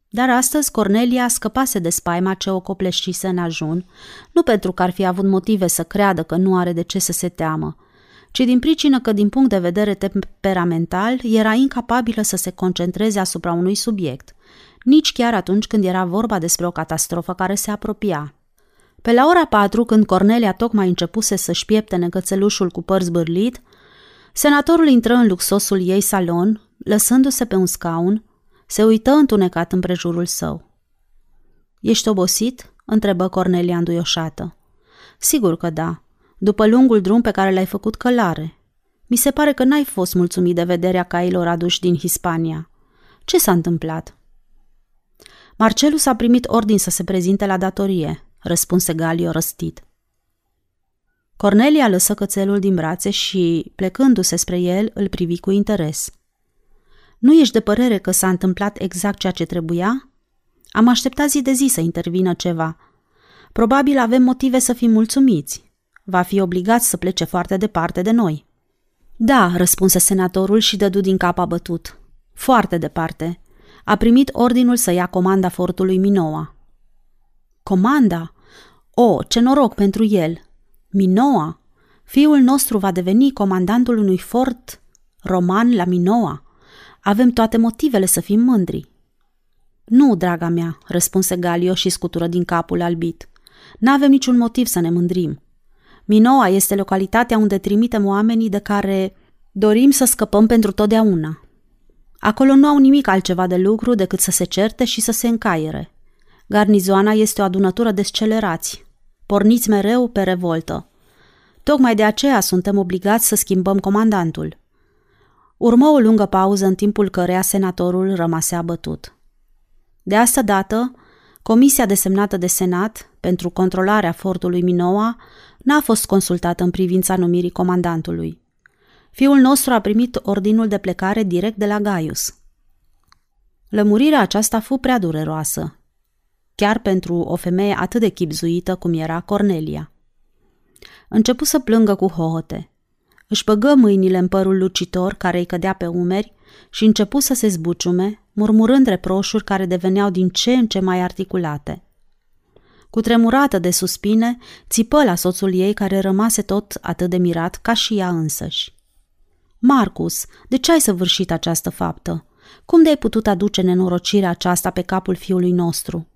[0.09, 3.85] Dar astăzi Cornelia scăpase de spaima ce o copleșise în ajun,
[4.33, 7.13] nu pentru că ar fi avut motive să creadă că nu are de ce să
[7.13, 7.77] se teamă,
[8.31, 13.53] ci din pricină că, din punct de vedere temperamental, era incapabilă să se concentreze asupra
[13.53, 14.35] unui subiect,
[14.83, 18.35] nici chiar atunci când era vorba despre o catastrofă care se apropia.
[19.03, 23.63] Pe la ora patru, când Cornelia tocmai începuse să-și pieptene cățelușul cu păr zbârlit,
[24.33, 28.25] senatorul intră în luxosul ei salon, lăsându-se pe un scaun,
[28.67, 30.71] se uită întunecat împrejurul său.
[31.81, 34.57] Ești obosit?" întrebă Cornelia înduioșată.
[35.19, 36.03] Sigur că da,
[36.39, 38.55] după lungul drum pe care l-ai făcut călare.
[39.07, 42.71] Mi se pare că n-ai fost mulțumit de vederea cailor aduși din Hispania.
[43.25, 44.17] Ce s-a întâmplat?
[45.57, 49.85] Marcelus a primit ordin să se prezinte la datorie, răspunse Galio răstit.
[51.37, 56.11] Cornelia lăsă cățelul din brațe și, plecându-se spre el, îl privi cu interes.
[57.19, 60.11] Nu ești de părere că s-a întâmplat exact ceea ce trebuia?
[60.71, 62.77] Am așteptat zi de zi să intervină ceva.
[63.53, 65.73] Probabil avem motive să fim mulțumiți.
[66.05, 68.47] Va fi obligat să plece foarte departe de noi.
[69.17, 71.99] Da, răspunse senatorul și dădu din cap abătut.
[72.33, 73.41] Foarte departe.
[73.85, 76.55] A primit ordinul să ia comanda fortului Minoa.
[77.63, 78.33] Comanda?
[78.91, 80.41] O, ce noroc pentru el!
[80.91, 81.61] Minoa?
[82.05, 84.83] Fiul nostru va deveni comandantul unui fort
[85.23, 86.43] roman la Minoa.
[87.07, 88.89] Avem toate motivele să fim mândri.
[89.85, 93.29] Nu, draga mea, răspunse Galio și scutură din capul albit.
[93.79, 95.43] N-avem niciun motiv să ne mândrim.
[96.05, 99.17] Minoa este localitatea unde trimitem oamenii de care
[99.53, 101.41] dorim să scăpăm pentru totdeauna.
[102.19, 105.91] Acolo nu au nimic altceva de lucru decât să se certe și să se încaiere.
[106.47, 108.85] Garnizoana este o adunătură de scelerați,
[109.27, 110.89] porniți mereu pe revoltă.
[111.63, 114.65] Tocmai de aceea suntem obligați să schimbăm comandantul.
[115.57, 119.17] Urmă o lungă pauză în timpul căreia senatorul rămase abătut.
[120.03, 120.95] De asta dată,
[121.43, 125.17] comisia desemnată de senat pentru controlarea fortului Minoa
[125.59, 128.41] n-a fost consultată în privința numirii comandantului.
[129.11, 132.35] Fiul nostru a primit ordinul de plecare direct de la Gaius.
[133.69, 135.79] Lămurirea aceasta fu prea dureroasă,
[136.55, 139.93] chiar pentru o femeie atât de chipzuită cum era Cornelia.
[141.09, 142.71] Începu să plângă cu hohote.
[143.29, 146.35] Își băgă mâinile în părul lucitor care îi cădea pe umeri
[146.71, 151.83] și începu să se zbuciume, murmurând reproșuri care deveneau din ce în ce mai articulate.
[152.91, 157.73] Cu tremurată de suspine, țipă la soțul ei care rămase tot atât de mirat ca
[157.73, 158.75] și ea însăși.
[159.59, 162.25] Marcus, de ce ai săvârșit această faptă?
[162.65, 166.09] Cum de ai putut aduce nenorocirea aceasta pe capul fiului nostru?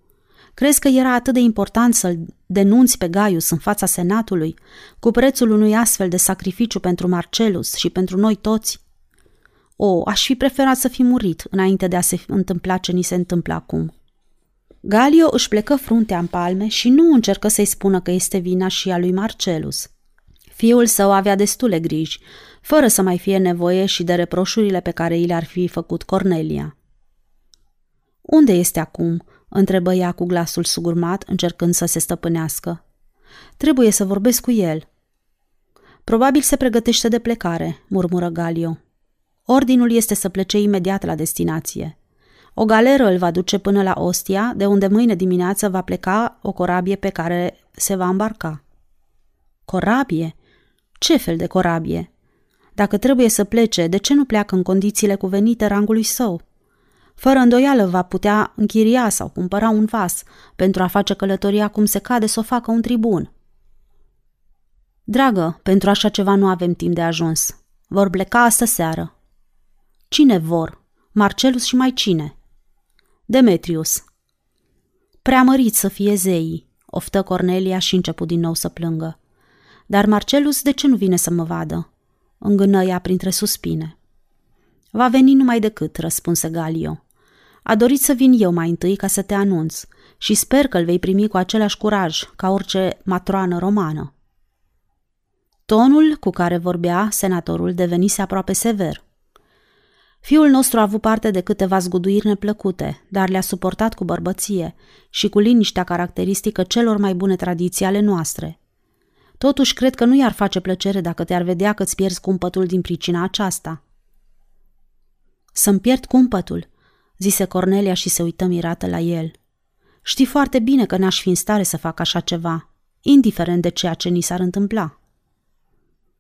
[0.55, 2.19] Crezi că era atât de important să-l
[2.53, 4.55] denunți pe Gaius în fața senatului,
[4.99, 8.81] cu prețul unui astfel de sacrificiu pentru Marcelus și pentru noi toți?
[9.77, 13.15] O, aș fi preferat să fi murit înainte de a se întâmpla ce ni se
[13.15, 13.95] întâmplă acum.
[14.81, 18.91] Galio își plecă fruntea în palme și nu încercă să-i spună că este vina și
[18.91, 19.91] a lui Marcelus.
[20.55, 22.21] Fiul său avea destule griji,
[22.61, 26.77] fără să mai fie nevoie și de reproșurile pe care i le-ar fi făcut Cornelia.
[28.21, 32.85] Unde este acum?" Întrebă ea cu glasul sugurmat, încercând să se stăpânească.
[33.57, 34.89] Trebuie să vorbesc cu el.
[36.05, 38.79] Probabil se pregătește de plecare, murmură Galio.
[39.45, 41.99] Ordinul este să plece imediat la destinație.
[42.55, 46.53] O galeră îl va duce până la Ostia, de unde mâine dimineață va pleca o
[46.53, 48.65] corabie pe care se va îmbarca.
[49.65, 50.35] Corabie?
[50.99, 52.13] Ce fel de corabie?
[52.75, 56.41] Dacă trebuie să plece, de ce nu pleacă în condițiile cuvenite rangului său?
[57.21, 60.23] Fără îndoială va putea închiria sau cumpăra un vas
[60.57, 63.33] pentru a face călătoria cum se cade să o facă un tribun.
[65.05, 67.57] Dragă, pentru așa ceva nu avem timp de ajuns.
[67.89, 69.17] Vor pleca astă seară.
[70.09, 70.85] Cine vor?
[71.13, 72.37] Marcelus și mai cine?
[73.25, 74.05] Demetrius.
[75.23, 79.21] Preamărit să fie zeii, oftă Cornelia și început din nou să plângă.
[79.87, 81.93] Dar Marcelus de ce nu vine să mă vadă?
[82.39, 83.99] Îngână ea printre suspine.
[84.91, 87.05] Va veni numai decât, răspunse Galio.
[87.63, 89.85] A dorit să vin eu mai întâi ca să te anunț
[90.19, 94.15] și sper că îl vei primi cu același curaj ca orice matroană romană.
[95.65, 99.05] Tonul cu care vorbea senatorul devenise aproape sever.
[100.21, 104.75] Fiul nostru a avut parte de câteva zguduiri neplăcute, dar le-a suportat cu bărbăție
[105.11, 108.61] și cu liniștea caracteristică celor mai bune tradiții ale noastre.
[109.39, 112.81] Totuși, cred că nu i-ar face plăcere dacă te-ar vedea că îți pierzi cumpătul din
[112.81, 113.83] pricina aceasta.
[115.53, 116.69] Să-mi pierd cumpătul,
[117.21, 119.31] zise Cornelia și se uită mirată la el.
[120.03, 123.95] Știi foarte bine că n-aș fi în stare să fac așa ceva, indiferent de ceea
[123.95, 125.01] ce ni s-ar întâmpla.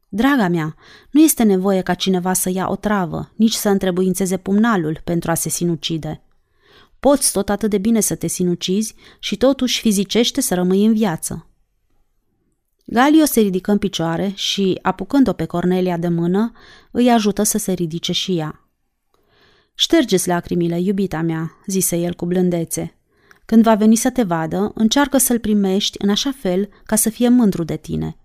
[0.08, 0.74] Draga mea,
[1.10, 5.34] nu este nevoie ca cineva să ia o travă, nici să întrebuințeze pumnalul pentru a
[5.34, 6.22] se sinucide.
[7.00, 11.46] Poți tot atât de bine să te sinucizi și totuși fizicește să rămâi în viață.
[12.84, 16.52] Galio se ridică în picioare și, apucând-o pe Cornelia de mână,
[16.90, 18.69] îi ajută să se ridice și ea.
[19.74, 22.94] Ștergeți lacrimile, iubita mea, zise el cu blândețe.
[23.44, 27.28] Când va veni să te vadă, încearcă să-l primești în așa fel ca să fie
[27.28, 28.16] mândru de tine.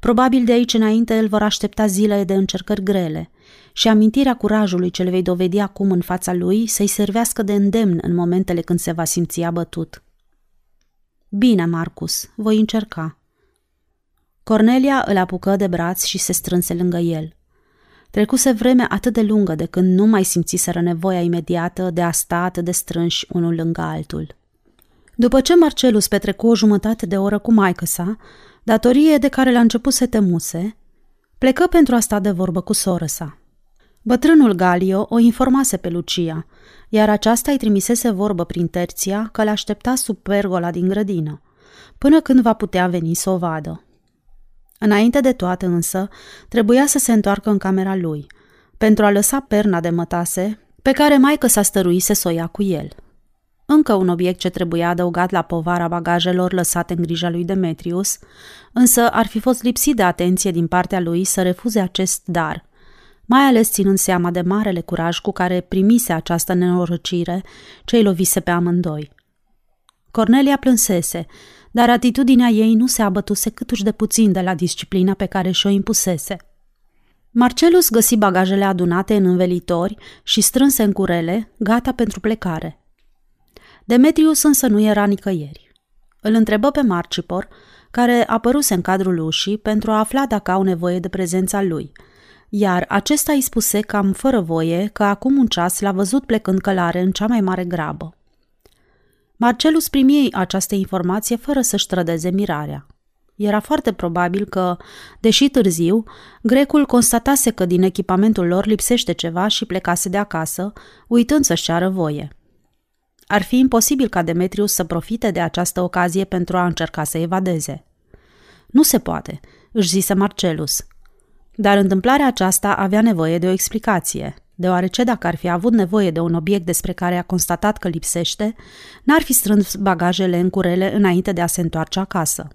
[0.00, 3.30] Probabil de aici înainte îl vor aștepta zile de încercări grele
[3.72, 7.98] și amintirea curajului ce le vei dovedi acum în fața lui să-i servească de îndemn
[8.02, 10.02] în momentele când se va simți abătut.
[11.28, 13.18] Bine, Marcus, voi încerca.
[14.42, 17.36] Cornelia îl apucă de braț și se strânse lângă el.
[18.10, 22.36] Trecuse vreme atât de lungă de când nu mai simțiseră nevoia imediată de a sta
[22.36, 24.36] atât de strânși unul lângă altul.
[25.14, 28.16] După ce Marcelus petrecu o jumătate de oră cu maică sa,
[28.62, 30.76] datorie de care la început se temuse,
[31.38, 33.38] plecă pentru a sta de vorbă cu soră sa.
[34.02, 36.46] Bătrânul Galio o informase pe Lucia,
[36.88, 41.40] iar aceasta îi trimisese vorbă prin terția că l-aștepta sub pergola din grădină,
[41.98, 43.82] până când va putea veni să o vadă.
[44.78, 46.08] Înainte de toate însă,
[46.48, 48.26] trebuia să se întoarcă în camera lui,
[48.76, 52.62] pentru a lăsa perna de mătase pe care maică s-a stăruise să o ia cu
[52.62, 52.88] el.
[53.66, 58.18] Încă un obiect ce trebuia adăugat la povara bagajelor lăsate în grija lui Demetrius,
[58.72, 62.68] însă ar fi fost lipsit de atenție din partea lui să refuze acest dar,
[63.24, 67.42] mai ales ținând seama de marele curaj cu care primise această nenorăcire
[67.84, 69.12] ce îi lovise pe amândoi.
[70.10, 71.26] Cornelia plânsese,
[71.70, 75.70] dar atitudinea ei nu se abătuse câtuși de puțin de la disciplina pe care și-o
[75.70, 76.36] impusese.
[77.30, 82.82] Marcelus găsi bagajele adunate în învelitori și strânse în curele, gata pentru plecare.
[83.84, 85.72] Demetrius însă nu era nicăieri.
[86.20, 87.48] Îl întrebă pe Marcipor,
[87.90, 91.92] care apăruse în cadrul ușii pentru a afla dacă au nevoie de prezența lui,
[92.48, 97.00] iar acesta îi spuse cam fără voie că acum un ceas l-a văzut plecând călare
[97.00, 98.17] în cea mai mare grabă.
[99.40, 102.86] Marcelus primi această informație fără să-și trădeze mirarea.
[103.36, 104.76] Era foarte probabil că,
[105.20, 106.04] deși târziu,
[106.42, 110.72] grecul constatase că din echipamentul lor lipsește ceva și plecase de acasă,
[111.08, 112.36] uitând să-și ceară voie.
[113.26, 117.84] Ar fi imposibil ca Demetrius să profite de această ocazie pentru a încerca să evadeze.
[118.66, 119.40] Nu se poate,
[119.72, 120.86] își zise Marcelus.
[121.54, 126.20] Dar întâmplarea aceasta avea nevoie de o explicație– deoarece dacă ar fi avut nevoie de
[126.20, 128.54] un obiect despre care a constatat că lipsește,
[129.04, 132.48] n-ar fi strâns bagajele în curele înainte de a se întoarce acasă.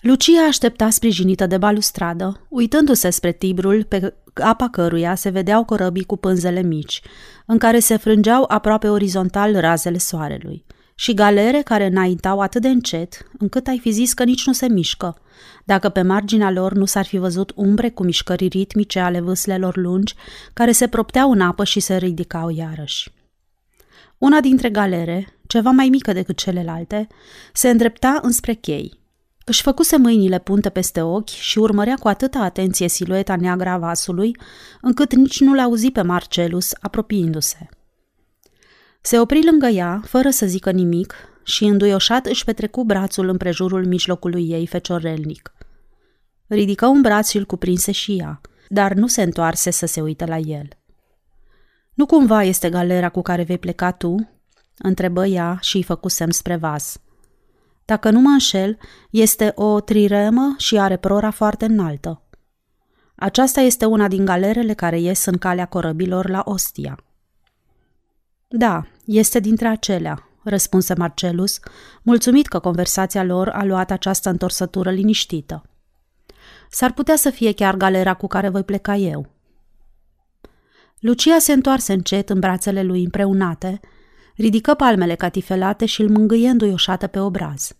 [0.00, 6.16] Lucia aștepta sprijinită de balustradă, uitându-se spre Tibrul, pe apa căruia se vedeau corăbii cu
[6.16, 7.02] pânzele mici,
[7.46, 13.30] în care se frângeau aproape orizontal razele soarelui, și galere care înaintau atât de încet,
[13.38, 15.16] încât ai fi zis că nici nu se mișcă,
[15.64, 20.14] dacă pe marginea lor nu s-ar fi văzut umbre cu mișcări ritmice ale vâslelor lungi,
[20.52, 23.12] care se propteau în apă și se ridicau iarăși.
[24.18, 27.06] Una dintre galere, ceva mai mică decât celelalte,
[27.52, 29.00] se îndrepta înspre chei.
[29.44, 34.36] Își făcuse mâinile punte peste ochi și urmărea cu atâta atenție silueta neagră a vasului,
[34.80, 37.68] încât nici nu l-auzi pe Marcelus apropiindu-se.
[39.00, 44.48] Se opri lângă ea, fără să zică nimic, și înduioșat își petrecu brațul împrejurul mijlocului
[44.48, 45.52] ei feciorelnic.
[46.46, 50.24] Ridică un braț și îl cuprinse și ea, dar nu se întoarse să se uite
[50.24, 50.68] la el.
[51.94, 54.28] Nu cumva este galera cu care vei pleca tu?"
[54.78, 57.00] întrebă ea și îi făcu semn spre vas.
[57.84, 58.78] Dacă nu mă înșel,
[59.10, 62.22] este o triremă și are prora foarte înaltă.
[63.14, 67.04] Aceasta este una din galerele care ies în calea corăbilor la Ostia.
[68.48, 71.58] Da, este dintre acelea, răspunse Marcelus,
[72.02, 75.62] mulțumit că conversația lor a luat această întorsătură liniștită.
[76.70, 79.30] S-ar putea să fie chiar galera cu care voi pleca eu.
[80.98, 83.80] Lucia se întoarse încet în brațele lui împreunate,
[84.36, 87.72] ridică palmele catifelate și îl mângâie înduioșată pe obraz.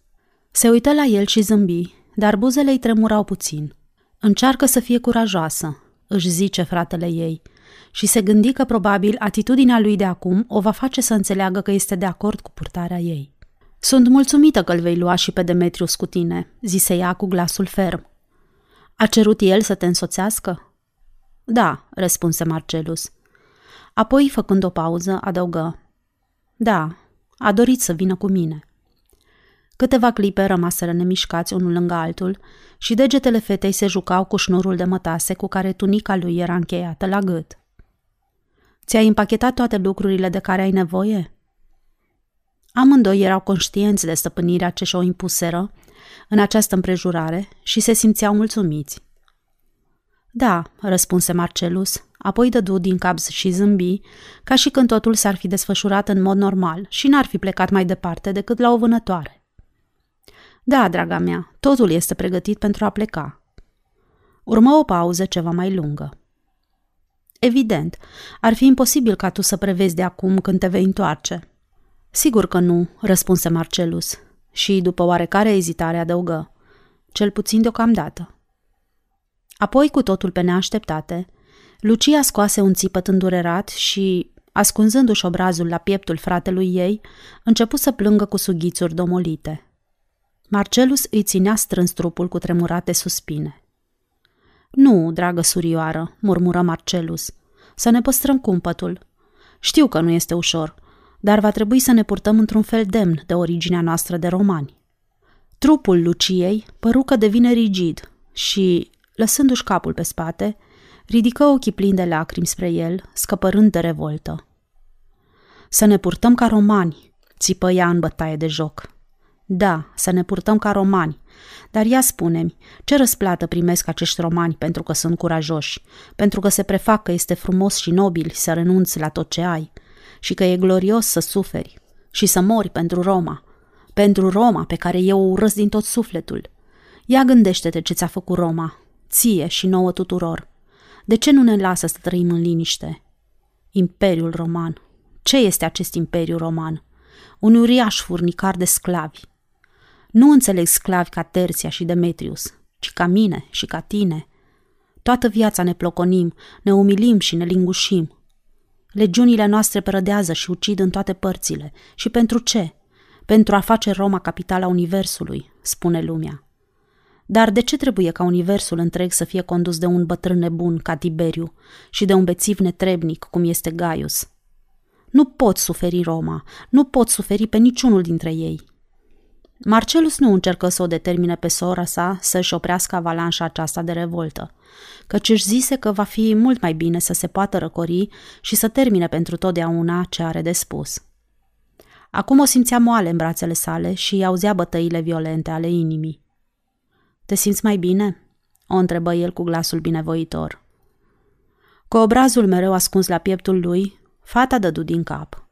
[0.50, 3.74] Se uită la el și zâmbi, dar buzele îi tremurau puțin.
[4.18, 7.42] Încearcă să fie curajoasă, își zice fratele ei,
[7.94, 11.70] și se gândi că probabil atitudinea lui de acum o va face să înțeleagă că
[11.70, 13.32] este de acord cu purtarea ei.
[13.78, 17.66] Sunt mulțumită că îl vei lua și pe Demetrius cu tine, zise ea cu glasul
[17.66, 18.06] ferm.
[18.96, 20.72] A cerut el să te însoțească?
[21.44, 23.10] Da, răspunse Marcelus.
[23.94, 25.78] Apoi, făcând o pauză, adăugă.
[26.56, 26.96] Da,
[27.36, 28.64] a dorit să vină cu mine.
[29.76, 32.38] Câteva clipe rămaseră nemișcați unul lângă altul
[32.78, 37.06] și degetele fetei se jucau cu șnurul de mătase cu care tunica lui era încheiată
[37.06, 37.58] la gât.
[38.92, 41.32] Ți-ai împachetat toate lucrurile de care ai nevoie?
[42.72, 45.72] Amândoi erau conștienți de stăpânirea ce și-o impuseră
[46.28, 49.02] în această împrejurare și se simțeau mulțumiți.
[50.30, 54.00] Da, răspunse Marcelus, apoi dădu din cap și zâmbi,
[54.44, 57.84] ca și când totul s-ar fi desfășurat în mod normal și n-ar fi plecat mai
[57.84, 59.44] departe decât la o vânătoare.
[60.62, 63.42] Da, draga mea, totul este pregătit pentru a pleca.
[64.44, 66.16] Urmă o pauză ceva mai lungă.
[67.44, 67.98] Evident,
[68.40, 71.48] ar fi imposibil ca tu să prevezi de acum când te vei întoarce.
[72.10, 74.18] Sigur că nu, răspunse Marcelus
[74.52, 76.52] și, după oarecare ezitare, adăugă.
[77.12, 78.34] Cel puțin deocamdată.
[79.56, 81.26] Apoi, cu totul pe neașteptate,
[81.80, 87.00] Lucia scoase un țipăt îndurerat și, ascunzându-și obrazul la pieptul fratelui ei,
[87.44, 89.66] începu să plângă cu sughițuri domolite.
[90.48, 93.61] Marcelus îi ținea strâns trupul cu tremurate suspine.
[94.72, 97.34] Nu, dragă surioară, murmură Marcelus,
[97.74, 99.06] să ne păstrăm cumpătul.
[99.60, 100.74] Știu că nu este ușor,
[101.20, 104.76] dar va trebui să ne purtăm într-un fel demn de originea noastră de romani.
[105.58, 110.56] Trupul Luciei păru că devine rigid și, lăsându-și capul pe spate,
[111.06, 114.46] ridică ochii plini de lacrimi spre el, scăpărând de revoltă.
[115.68, 118.90] Să ne purtăm ca romani, țipă ea în bătaie de joc.
[119.44, 121.20] Da, să ne purtăm ca romani,
[121.70, 125.82] dar ia spune-mi, ce răsplată primesc acești romani pentru că sunt curajoși,
[126.16, 129.72] pentru că se prefac că este frumos și nobil să renunți la tot ce ai
[130.20, 131.78] și că e glorios să suferi
[132.10, 133.42] și să mori pentru Roma,
[133.94, 136.50] pentru Roma pe care eu o urăsc din tot sufletul.
[137.06, 138.78] Ia gândește-te ce ți-a făcut Roma,
[139.10, 140.48] ție și nouă tuturor.
[141.04, 143.02] De ce nu ne lasă să trăim în liniște?
[143.70, 144.80] Imperiul Roman.
[145.22, 146.84] Ce este acest Imperiu Roman?
[147.38, 149.20] Un uriaș furnicar de sclavi.
[150.12, 154.26] Nu înțeleg sclavi ca Terția și Demetrius, ci ca mine și ca tine.
[155.02, 158.18] Toată viața ne ploconim, ne umilim și ne lingușim.
[158.90, 161.72] Legiunile noastre prădează și ucid în toate părțile.
[161.94, 162.74] Și pentru ce?
[163.24, 166.46] Pentru a face Roma capitala Universului, spune lumea.
[167.26, 170.96] Dar de ce trebuie ca universul întreg să fie condus de un bătrân nebun ca
[170.96, 171.52] Tiberiu
[171.90, 174.28] și de un bețiv netrebnic cum este Gaius?
[175.10, 178.71] Nu pot suferi Roma, nu pot suferi pe niciunul dintre ei.
[179.64, 184.54] Marcelus nu încercă să o determine pe sora sa să-și oprească avalanșa aceasta de revoltă,
[185.06, 188.08] căci își zise că va fi mult mai bine să se poată răcori
[188.40, 191.02] și să termine pentru totdeauna ce are de spus.
[192.10, 196.22] Acum o simțea moale în brațele sale și auzea bătăile violente ale inimii.
[197.26, 198.16] Te simți mai bine?"
[198.66, 200.62] o întrebă el cu glasul binevoitor.
[201.88, 205.48] Cu obrazul mereu ascuns la pieptul lui, fata dădu din cap.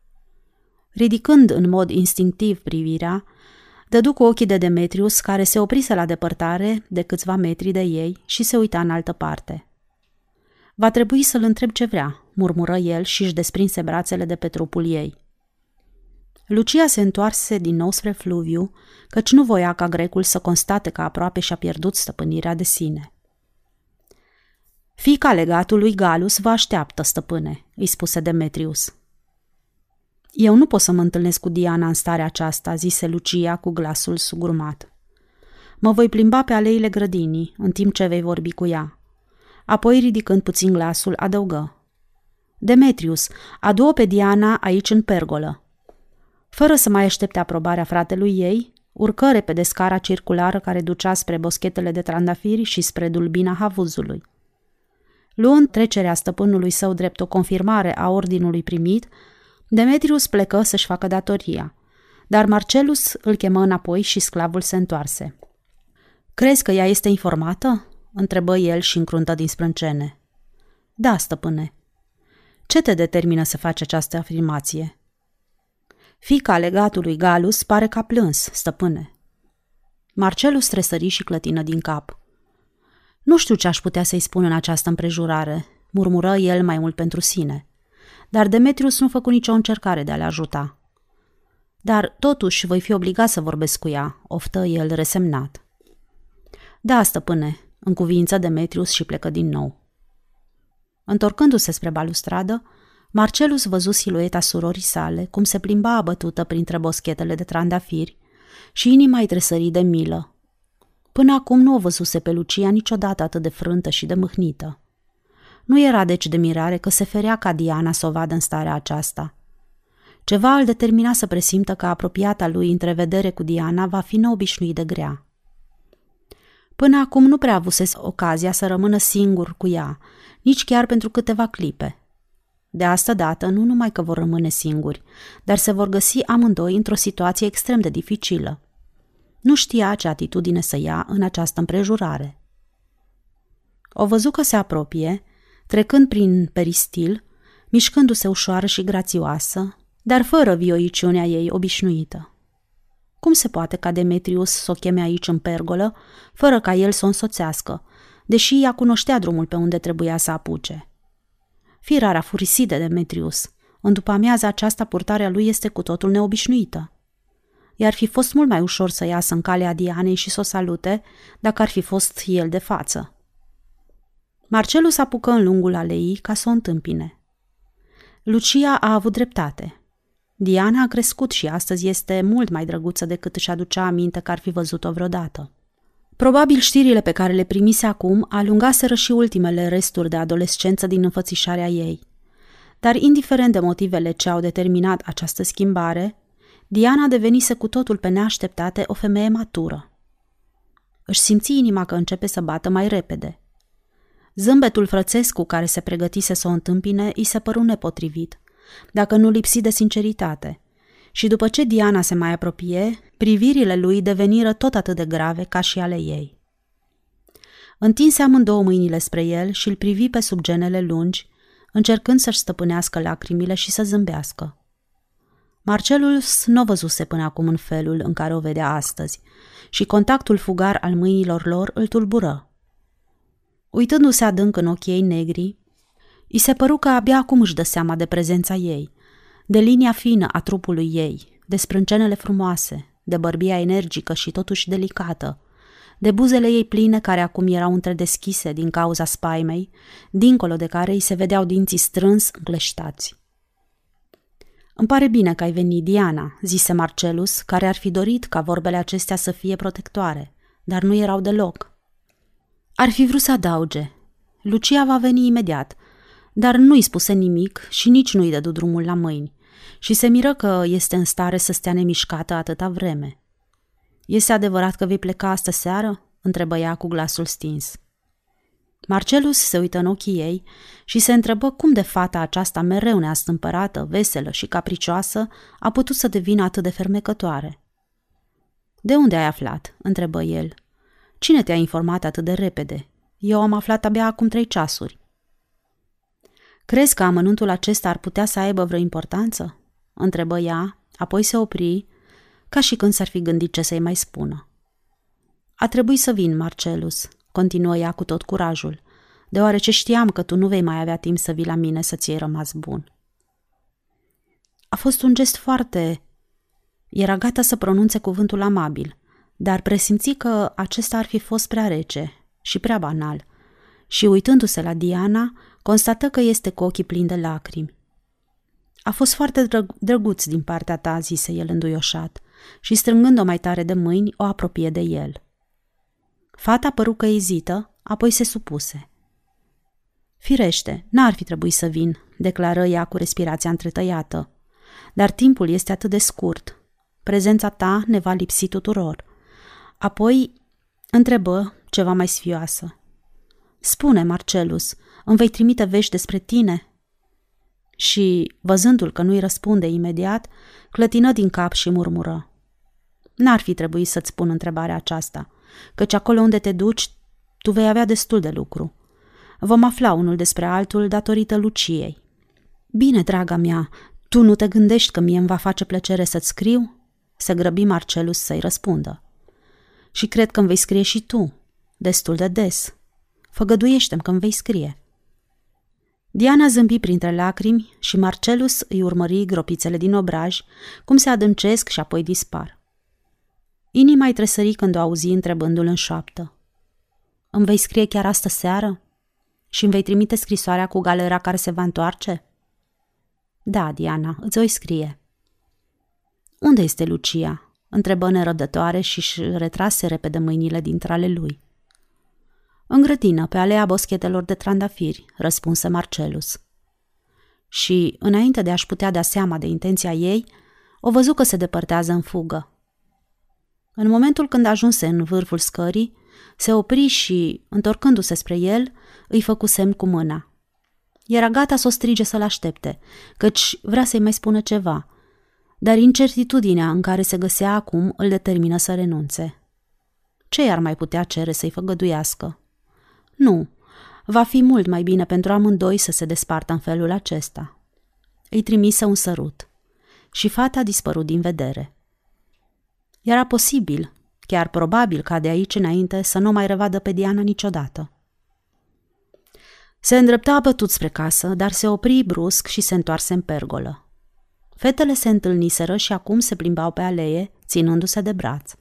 [0.90, 3.24] Ridicând în mod instinctiv privirea,
[3.90, 8.16] dădu cu ochii de Demetrius, care se oprise la depărtare de câțiva metri de ei
[8.24, 9.66] și se uita în altă parte.
[10.74, 14.86] Va trebui să-l întreb ce vrea, murmură el și își desprinse brațele de pe trupul
[14.86, 15.18] ei.
[16.46, 18.72] Lucia se întoarse din nou spre Fluviu,
[19.08, 23.12] căci nu voia ca grecul să constate că aproape și-a pierdut stăpânirea de sine.
[24.94, 28.94] Fica legatului Galus vă așteaptă, stăpâne, îi spuse Demetrius.
[30.32, 34.16] Eu nu pot să mă întâlnesc cu Diana în starea aceasta, zise Lucia cu glasul
[34.16, 34.92] sugurmat.
[35.78, 38.98] Mă voi plimba pe aleile grădinii, în timp ce vei vorbi cu ea.
[39.64, 41.74] Apoi, ridicând puțin glasul, adăugă.
[42.58, 43.28] Demetrius,
[43.60, 45.62] adu-o pe Diana aici în pergolă.
[46.48, 51.92] Fără să mai aștepte aprobarea fratelui ei, urcă repede scara circulară care ducea spre boschetele
[51.92, 54.22] de trandafiri și spre dulbina havuzului.
[55.34, 59.08] Luând trecerea stăpânului său drept o confirmare a ordinului primit,
[59.72, 61.74] Demetrius plecă să-și facă datoria,
[62.26, 65.36] dar Marcelus îl chemă înapoi și sclavul se întoarse.
[66.34, 70.18] Crezi că ea este informată?" întrebă el și încruntă din sprâncene.
[70.94, 71.72] Da, stăpâne.
[72.66, 74.98] Ce te determină să faci această afirmație?
[76.18, 79.12] Fica legatului Galus pare că a plâns, stăpâne.
[80.14, 82.18] Marcelus tresări și clătină din cap.
[83.22, 87.20] Nu știu ce aș putea să-i spun în această împrejurare, murmură el mai mult pentru
[87.20, 87.69] sine.
[88.30, 90.78] Dar Demetrius nu făcu nicio încercare de a le ajuta.
[91.80, 95.64] Dar, totuși, voi fi obligat să vorbesc cu ea, oftă el resemnat.
[96.80, 99.80] Da, stăpâne, în cuvință Demetrius și plecă din nou.
[101.04, 102.62] Întorcându-se spre balustradă,
[103.10, 108.18] Marcelus văzu silueta surorii sale, cum se plimba abătută printre boschetele de trandafiri
[108.72, 110.34] și inima îi tresări de milă.
[111.12, 114.80] Până acum nu o văzuse pe Lucia niciodată atât de frântă și de mâhnită.
[115.70, 118.74] Nu era deci de mirare că se ferea ca Diana să o vadă în starea
[118.74, 119.34] aceasta.
[120.24, 124.84] Ceva îl determina să presimtă că apropiata lui întrevedere cu Diana va fi neobișnuit de
[124.84, 125.26] grea.
[126.76, 129.98] Până acum nu prea avusese ocazia să rămână singur cu ea,
[130.42, 131.98] nici chiar pentru câteva clipe.
[132.70, 135.02] De asta dată nu numai că vor rămâne singuri,
[135.44, 138.60] dar se vor găsi amândoi într-o situație extrem de dificilă.
[139.40, 142.40] Nu știa ce atitudine să ia în această împrejurare.
[143.92, 145.24] O văzu că se apropie,
[145.70, 147.24] trecând prin peristil,
[147.68, 152.34] mișcându-se ușoară și grațioasă, dar fără vioiciunea ei obișnuită.
[153.20, 155.94] Cum se poate ca Demetrius să o cheme aici în pergolă,
[156.32, 157.82] fără ca el să o însoțească,
[158.26, 160.88] deși ea cunoștea drumul pe unde trebuia să apuce?
[161.80, 163.50] Firara furisit de Demetrius.
[163.80, 166.92] În după amiaza aceasta, purtarea lui este cu totul neobișnuită.
[167.76, 171.02] I-ar fi fost mult mai ușor să iasă în calea Dianei și să o salute
[171.40, 173.14] dacă ar fi fost el de față.
[174.52, 177.18] Marcelus apucă în lungul aleii ca să o întâmpine.
[178.22, 179.80] Lucia a avut dreptate.
[180.34, 184.38] Diana a crescut și astăzi este mult mai drăguță decât își aducea aminte că ar
[184.38, 185.50] fi văzut-o vreodată.
[186.16, 191.68] Probabil știrile pe care le primise acum alungaseră și ultimele resturi de adolescență din înfățișarea
[191.68, 192.00] ei.
[192.80, 196.16] Dar indiferent de motivele ce au determinat această schimbare,
[196.66, 199.90] Diana devenise cu totul pe neașteptate o femeie matură.
[201.04, 203.39] Își simți inima că începe să bată mai repede.
[204.40, 208.40] Zâmbetul frățesc cu care se pregătise să o întâmpine îi se păru nepotrivit,
[208.92, 210.60] dacă nu lipsi de sinceritate.
[211.12, 215.60] Și după ce Diana se mai apropie, privirile lui deveniră tot atât de grave ca
[215.60, 216.38] și ale ei.
[217.78, 221.28] Întinse amândouă mâinile spre el și îl privi pe sub genele lungi,
[221.72, 224.56] încercând să-și stăpânească lacrimile și să zâmbească.
[225.62, 229.20] Marcelus nu o văzuse până acum în felul în care o vedea astăzi
[229.70, 232.49] și contactul fugar al mâinilor lor îl tulbură.
[233.70, 235.56] Uitându-se adânc în ochii ei negri,
[236.28, 238.90] îi se păru că abia acum își dă seama de prezența ei,
[239.46, 245.40] de linia fină a trupului ei, de sprâncenele frumoase, de bărbia energică și totuși delicată,
[245.98, 249.70] de buzele ei pline care acum erau întredeschise din cauza spaimei,
[250.10, 253.18] dincolo de care îi se vedeau dinții strâns încleștați.
[254.74, 258.76] Îmi pare bine că ai venit, Diana," zise Marcelus, care ar fi dorit ca vorbele
[258.76, 261.69] acestea să fie protectoare, dar nu erau deloc.
[262.80, 263.90] Ar fi vrut să adauge.
[264.42, 265.76] Lucia va veni imediat,
[266.32, 269.32] dar nu-i spuse nimic și nici nu-i dădu drumul la mâini
[269.78, 273.18] și se miră că este în stare să stea nemișcată atâta vreme.
[274.06, 277.74] Este adevărat că vei pleca astă seară?" întrebă ea cu glasul stins.
[278.88, 280.42] Marcelus se uită în ochii ei
[280.84, 285.28] și se întrebă cum de fata aceasta mereu neastâmpărată, veselă și capricioasă
[285.58, 287.60] a putut să devină atât de fermecătoare.
[288.80, 290.54] De unde ai aflat?" întrebă el.
[291.20, 292.88] Cine te-a informat atât de repede?
[293.18, 294.98] Eu am aflat abia acum trei ceasuri.
[296.64, 299.56] Crezi că amănuntul acesta ar putea să aibă vreo importanță?
[299.94, 301.86] Întrebă ea, apoi se opri,
[302.48, 304.48] ca și când s-ar fi gândit ce să-i mai spună.
[305.54, 308.82] A trebuit să vin, Marcelus, continuă ea cu tot curajul,
[309.28, 312.18] deoarece știam că tu nu vei mai avea timp să vii la mine să ți-ai
[312.18, 312.92] rămas bun.
[314.68, 316.02] A fost un gest foarte...
[316.88, 318.96] Era gata să pronunțe cuvântul amabil,
[319.42, 322.12] dar presimți că acesta ar fi fost prea rece
[322.42, 323.24] și prea banal
[323.86, 325.32] și uitându-se la Diana,
[325.62, 327.74] constată că este cu ochii plini de lacrimi.
[328.82, 332.20] A fost foarte drăg- drăguț din partea ta, zise el înduioșat,
[332.60, 335.12] și strângând-o mai tare de mâini, o apropie de el.
[336.30, 338.90] Fata păru că ezită, apoi se supuse.
[340.16, 344.30] Firește, n-ar fi trebuit să vin, declară ea cu respirația întretăiată.
[344.94, 346.62] Dar timpul este atât de scurt.
[347.02, 349.08] Prezența ta ne va lipsi tuturor.
[349.80, 350.32] Apoi
[350.90, 352.78] întrebă ceva mai sfioasă.
[353.60, 354.74] Spune, Marcelus,
[355.04, 356.68] îmi vei trimite vești despre tine?
[357.76, 360.26] Și, văzându-l că nu-i răspunde imediat,
[360.70, 362.30] clătină din cap și murmură.
[363.14, 365.28] N-ar fi trebuit să-ți spun întrebarea aceasta,
[365.74, 366.90] căci acolo unde te duci,
[367.38, 368.74] tu vei avea destul de lucru.
[369.38, 371.98] Vom afla unul despre altul datorită Luciei.
[372.66, 373.68] Bine, draga mea,
[374.08, 376.74] tu nu te gândești că mie îmi va face plăcere să-ți scriu?
[377.16, 379.02] Se grăbi Marcelus să-i răspundă.
[379.90, 381.32] Și cred că îmi vei scrie și tu,
[381.76, 382.74] destul de des.
[383.30, 384.78] Făgăduiește-mi că îmi vei scrie.
[386.10, 390.40] Diana zâmbi printre lacrimi și Marcelus îi urmări gropițele din obraj,
[390.84, 392.58] cum se adâncesc și apoi dispar.
[393.70, 396.32] Inima îi tresări când o auzi întrebându-l în șoaptă.
[397.30, 398.80] Îmi vei scrie chiar astă seară?
[399.48, 402.24] Și îmi vei trimite scrisoarea cu galera care se va întoarce?
[403.42, 404.98] Da, Diana, îți voi scrie.
[406.38, 407.49] Unde este Lucia?
[407.70, 411.40] Întrebă nerăbdătoare și își retrase repede mâinile dintre ale lui.
[412.66, 416.40] În grădină, pe alea boschetelor de trandafiri, răspunse Marcelus.
[417.48, 420.26] Și, înainte de a-și putea da seama de intenția ei,
[420.80, 422.50] o văzu că se depărtează în fugă.
[423.74, 425.96] În momentul când ajunse în vârful scării,
[426.36, 428.72] se opri și, întorcându-se spre el,
[429.08, 430.28] îi făcu semn cu mâna.
[431.06, 432.78] Era gata să o strige să-l aștepte,
[433.16, 434.88] căci vrea să-i mai spună ceva,
[435.62, 439.40] dar incertitudinea în care se găsea acum îl determină să renunțe.
[440.28, 442.38] Ce i-ar mai putea cere să-i făgăduiască?
[443.14, 443.48] Nu,
[444.10, 447.58] Va fi mult mai bine pentru amândoi să se despartă în felul acesta.
[448.30, 449.48] Îi trimise un sărut
[450.12, 451.74] și fata a dispărut din vedere.
[453.02, 457.92] Era posibil, chiar probabil ca de aici înainte să nu mai revadă pe Diana niciodată.
[459.80, 463.89] Se îndrepta abătut spre casă, dar se opri brusc și se întoarse în pergolă.
[464.60, 468.52] Fetele se întâlniseră și acum se plimbau pe alee, ținându-se de braț.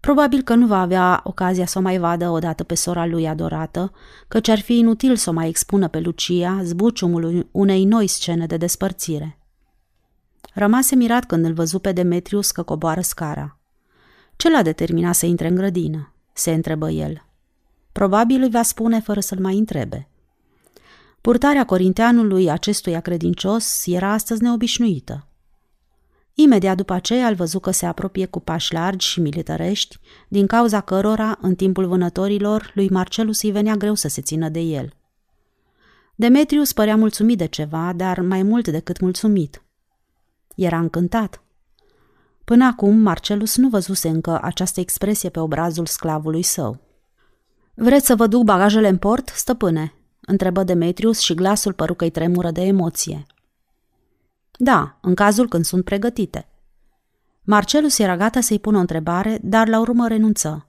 [0.00, 3.92] Probabil că nu va avea ocazia să o mai vadă odată pe sora lui adorată,
[4.28, 8.56] căci ar fi inutil să o mai expună pe Lucia zbuciumul unei noi scene de
[8.56, 9.38] despărțire.
[10.54, 13.58] Rămase mirat când îl văzu pe Demetrius că coboară scara.
[14.36, 16.12] Ce l-a determinat să intre în grădină?
[16.32, 17.24] se întrebă el.
[17.92, 20.08] Probabil îi va spune fără să-l mai întrebe.
[21.26, 25.28] Purtarea corinteanului acestuia credincios era astăzi neobișnuită.
[26.34, 29.98] Imediat după aceea îl văzu că se apropie cu pași largi și militarești,
[30.28, 34.60] din cauza cărora, în timpul vânătorilor, lui Marcelus îi venea greu să se țină de
[34.60, 34.92] el.
[36.14, 39.62] Demetrius părea mulțumit de ceva, dar mai mult decât mulțumit.
[40.54, 41.42] Era încântat.
[42.44, 46.80] Până acum, Marcelus nu văzuse încă această expresie pe obrazul sclavului său.
[47.74, 49.90] Vreți să vă duc bagajele în port, stăpâne?"
[50.26, 53.26] Întrebă Demetrius și glasul păru că-i tremură de emoție.
[54.58, 56.48] Da, în cazul când sunt pregătite.
[57.42, 60.68] Marcelus era gata să-i pună o întrebare, dar la urmă renunță.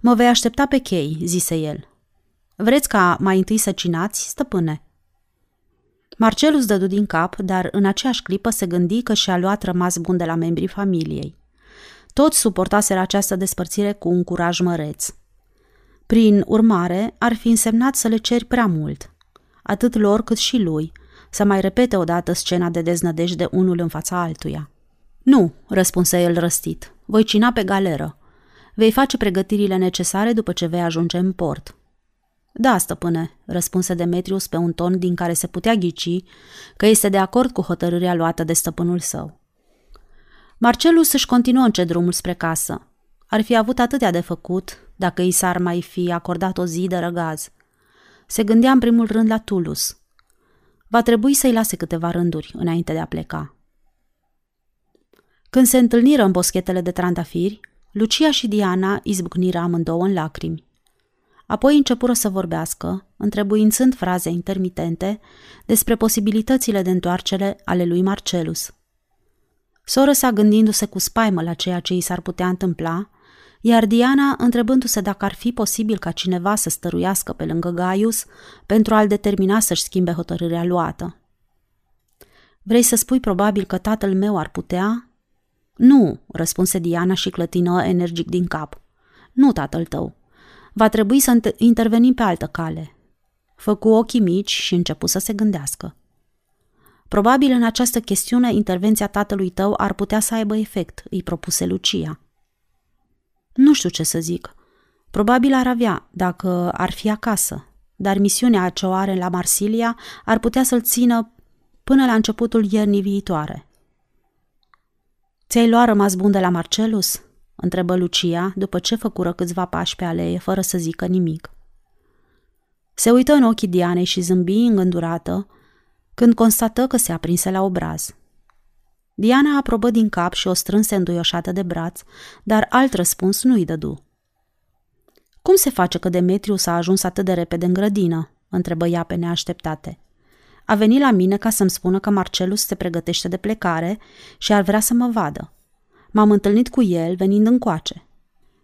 [0.00, 1.88] Mă vei aștepta pe chei, zise el.
[2.56, 4.82] Vreți ca mai întâi să cinați, stăpâne?
[6.18, 10.16] Marcelus dădu din cap, dar în aceeași clipă se gândi că și-a luat rămas bun
[10.16, 11.36] de la membrii familiei.
[12.12, 15.14] Toți suportaseră această despărțire cu un curaj măreț.
[16.06, 19.12] Prin urmare, ar fi însemnat să le ceri prea mult,
[19.62, 20.92] atât lor cât și lui,
[21.30, 24.70] să mai repete odată scena de deznădejde unul în fața altuia.
[25.22, 28.18] Nu, răspunse el răstit, voi cina pe galeră.
[28.74, 31.74] Vei face pregătirile necesare după ce vei ajunge în port.
[32.52, 36.24] Da, stăpâne, răspunse Demetrius pe un ton din care se putea ghici
[36.76, 39.40] că este de acord cu hotărârea luată de stăpânul său.
[40.58, 42.86] Marcelus își continuă încet drumul spre casă.
[43.26, 46.96] Ar fi avut atâtea de făcut dacă i s-ar mai fi acordat o zi de
[46.96, 47.50] răgaz.
[48.26, 49.96] Se gândea în primul rând la Tulus.
[50.88, 53.54] Va trebui să-i lase câteva rânduri înainte de a pleca.
[55.50, 57.60] Când se întâlniră în boschetele de trandafiri,
[57.92, 60.64] Lucia și Diana izbucniră amândouă în lacrimi.
[61.46, 65.20] Apoi începură să vorbească, întrebuințând fraze intermitente
[65.66, 68.74] despre posibilitățile de întoarcere ale lui Marcelus.
[69.84, 73.10] Soră sa gândindu-se cu spaimă la ceea ce i s-ar putea întâmpla,
[73.60, 78.24] iar Diana întrebându-se dacă ar fi posibil ca cineva să stăruiască pe lângă Gaius
[78.66, 81.16] pentru a-l determina să-și schimbe hotărârea luată.
[82.62, 85.10] Vrei să spui probabil că tatăl meu ar putea?
[85.76, 88.80] Nu, răspunse Diana și clătină energic din cap.
[89.32, 90.16] Nu tatăl tău.
[90.72, 92.96] Va trebui să intervenim pe altă cale.
[93.56, 95.96] Făcu ochii mici și începu să se gândească.
[97.08, 102.20] Probabil în această chestiune intervenția tatălui tău ar putea să aibă efect, îi propuse Lucia.
[103.56, 104.54] Nu știu ce să zic.
[105.10, 110.38] Probabil ar avea, dacă ar fi acasă, dar misiunea ce o are la Marsilia ar
[110.38, 111.30] putea să-l țină
[111.84, 113.66] până la începutul iernii viitoare.
[115.48, 117.20] Ți-ai luat rămas bun de la Marcelus?"
[117.56, 121.50] întrebă Lucia, după ce făcură câțiva pași pe alee, fără să zică nimic.
[122.94, 125.46] Se uită în ochii Dianei și zâmbi îngândurată,
[126.14, 128.14] când constată că se aprinse la obraz.
[129.18, 132.00] Diana aprobă din cap și o strânse înduioșată de braț,
[132.42, 134.04] dar alt răspuns nu-i dădu.
[135.42, 139.14] Cum se face că Demetriu s-a ajuns atât de repede în grădină?" întrebă ea pe
[139.14, 139.98] neașteptate.
[140.64, 143.98] A venit la mine ca să-mi spună că Marcelus se pregătește de plecare
[144.38, 145.52] și ar vrea să mă vadă.
[146.10, 148.06] M-am întâlnit cu el venind încoace.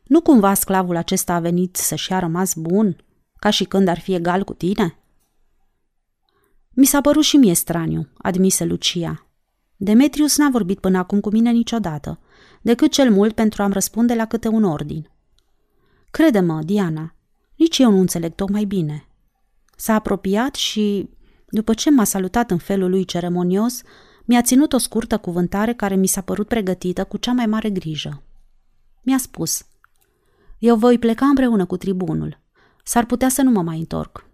[0.05, 2.96] Nu cumva sclavul acesta a venit să-și a rămas bun,
[3.38, 4.96] ca și când ar fi egal cu tine?"
[6.70, 9.26] Mi s-a părut și mie straniu, admise Lucia.
[9.84, 12.18] Demetrius n-a vorbit până acum cu mine niciodată,
[12.60, 15.10] decât cel mult pentru a-mi răspunde la câte un ordin.
[16.10, 17.14] Crede-mă, Diana,
[17.56, 19.06] nici eu nu înțeleg tocmai bine.
[19.76, 21.10] S-a apropiat și,
[21.48, 23.82] după ce m-a salutat în felul lui ceremonios,
[24.24, 28.22] mi-a ținut o scurtă cuvântare care mi s-a părut pregătită cu cea mai mare grijă.
[29.00, 29.66] Mi-a spus,
[30.58, 32.40] eu voi pleca împreună cu tribunul.
[32.84, 34.26] S-ar putea să nu mă mai întorc.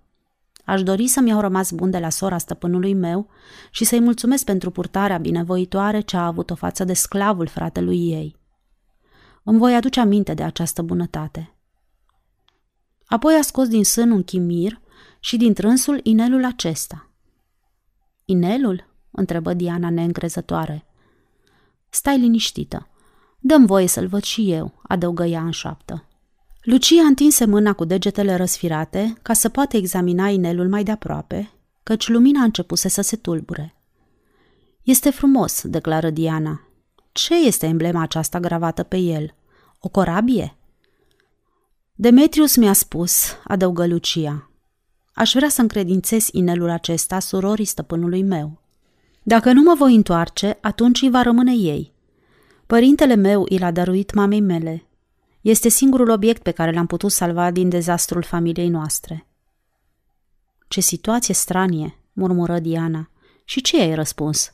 [0.69, 3.29] Aș dori să-mi iau rămas bun de la sora stăpânului meu
[3.71, 8.37] și să-i mulțumesc pentru purtarea binevoitoare ce a avut-o față de sclavul fratelui ei.
[9.43, 11.55] Îmi voi aduce aminte de această bunătate.
[13.07, 14.81] Apoi a scos din sân un chimir
[15.21, 17.11] și din trânsul inelul acesta.
[18.25, 18.87] Inelul?
[19.11, 20.87] întrebă Diana neîncrezătoare.
[21.89, 22.89] Stai liniștită.
[23.39, 26.08] Dăm voie să-l văd și eu, adăugă ea în șoaptă.
[26.63, 31.51] Lucia întinse mâna cu degetele răsfirate ca să poată examina inelul mai de aproape,
[31.83, 33.77] căci lumina începuse să se tulbure.
[34.83, 36.69] Este frumos, declară Diana.
[37.13, 39.35] Ce este emblema aceasta gravată pe el?
[39.81, 40.57] O corabie?
[41.95, 44.51] Demetrius mi-a spus, adăugă Lucia.
[45.13, 48.61] Aș vrea să încredințez inelul acesta surorii stăpânului meu.
[49.23, 51.93] Dacă nu mă voi întoarce, atunci îi va rămâne ei.
[52.67, 54.88] Părintele meu i l-a dăruit mamei mele.
[55.49, 59.26] Este singurul obiect pe care l-am putut salva din dezastrul familiei noastre.
[60.68, 63.11] Ce situație stranie, murmură Diana.
[63.44, 64.51] Și ce ai răspuns?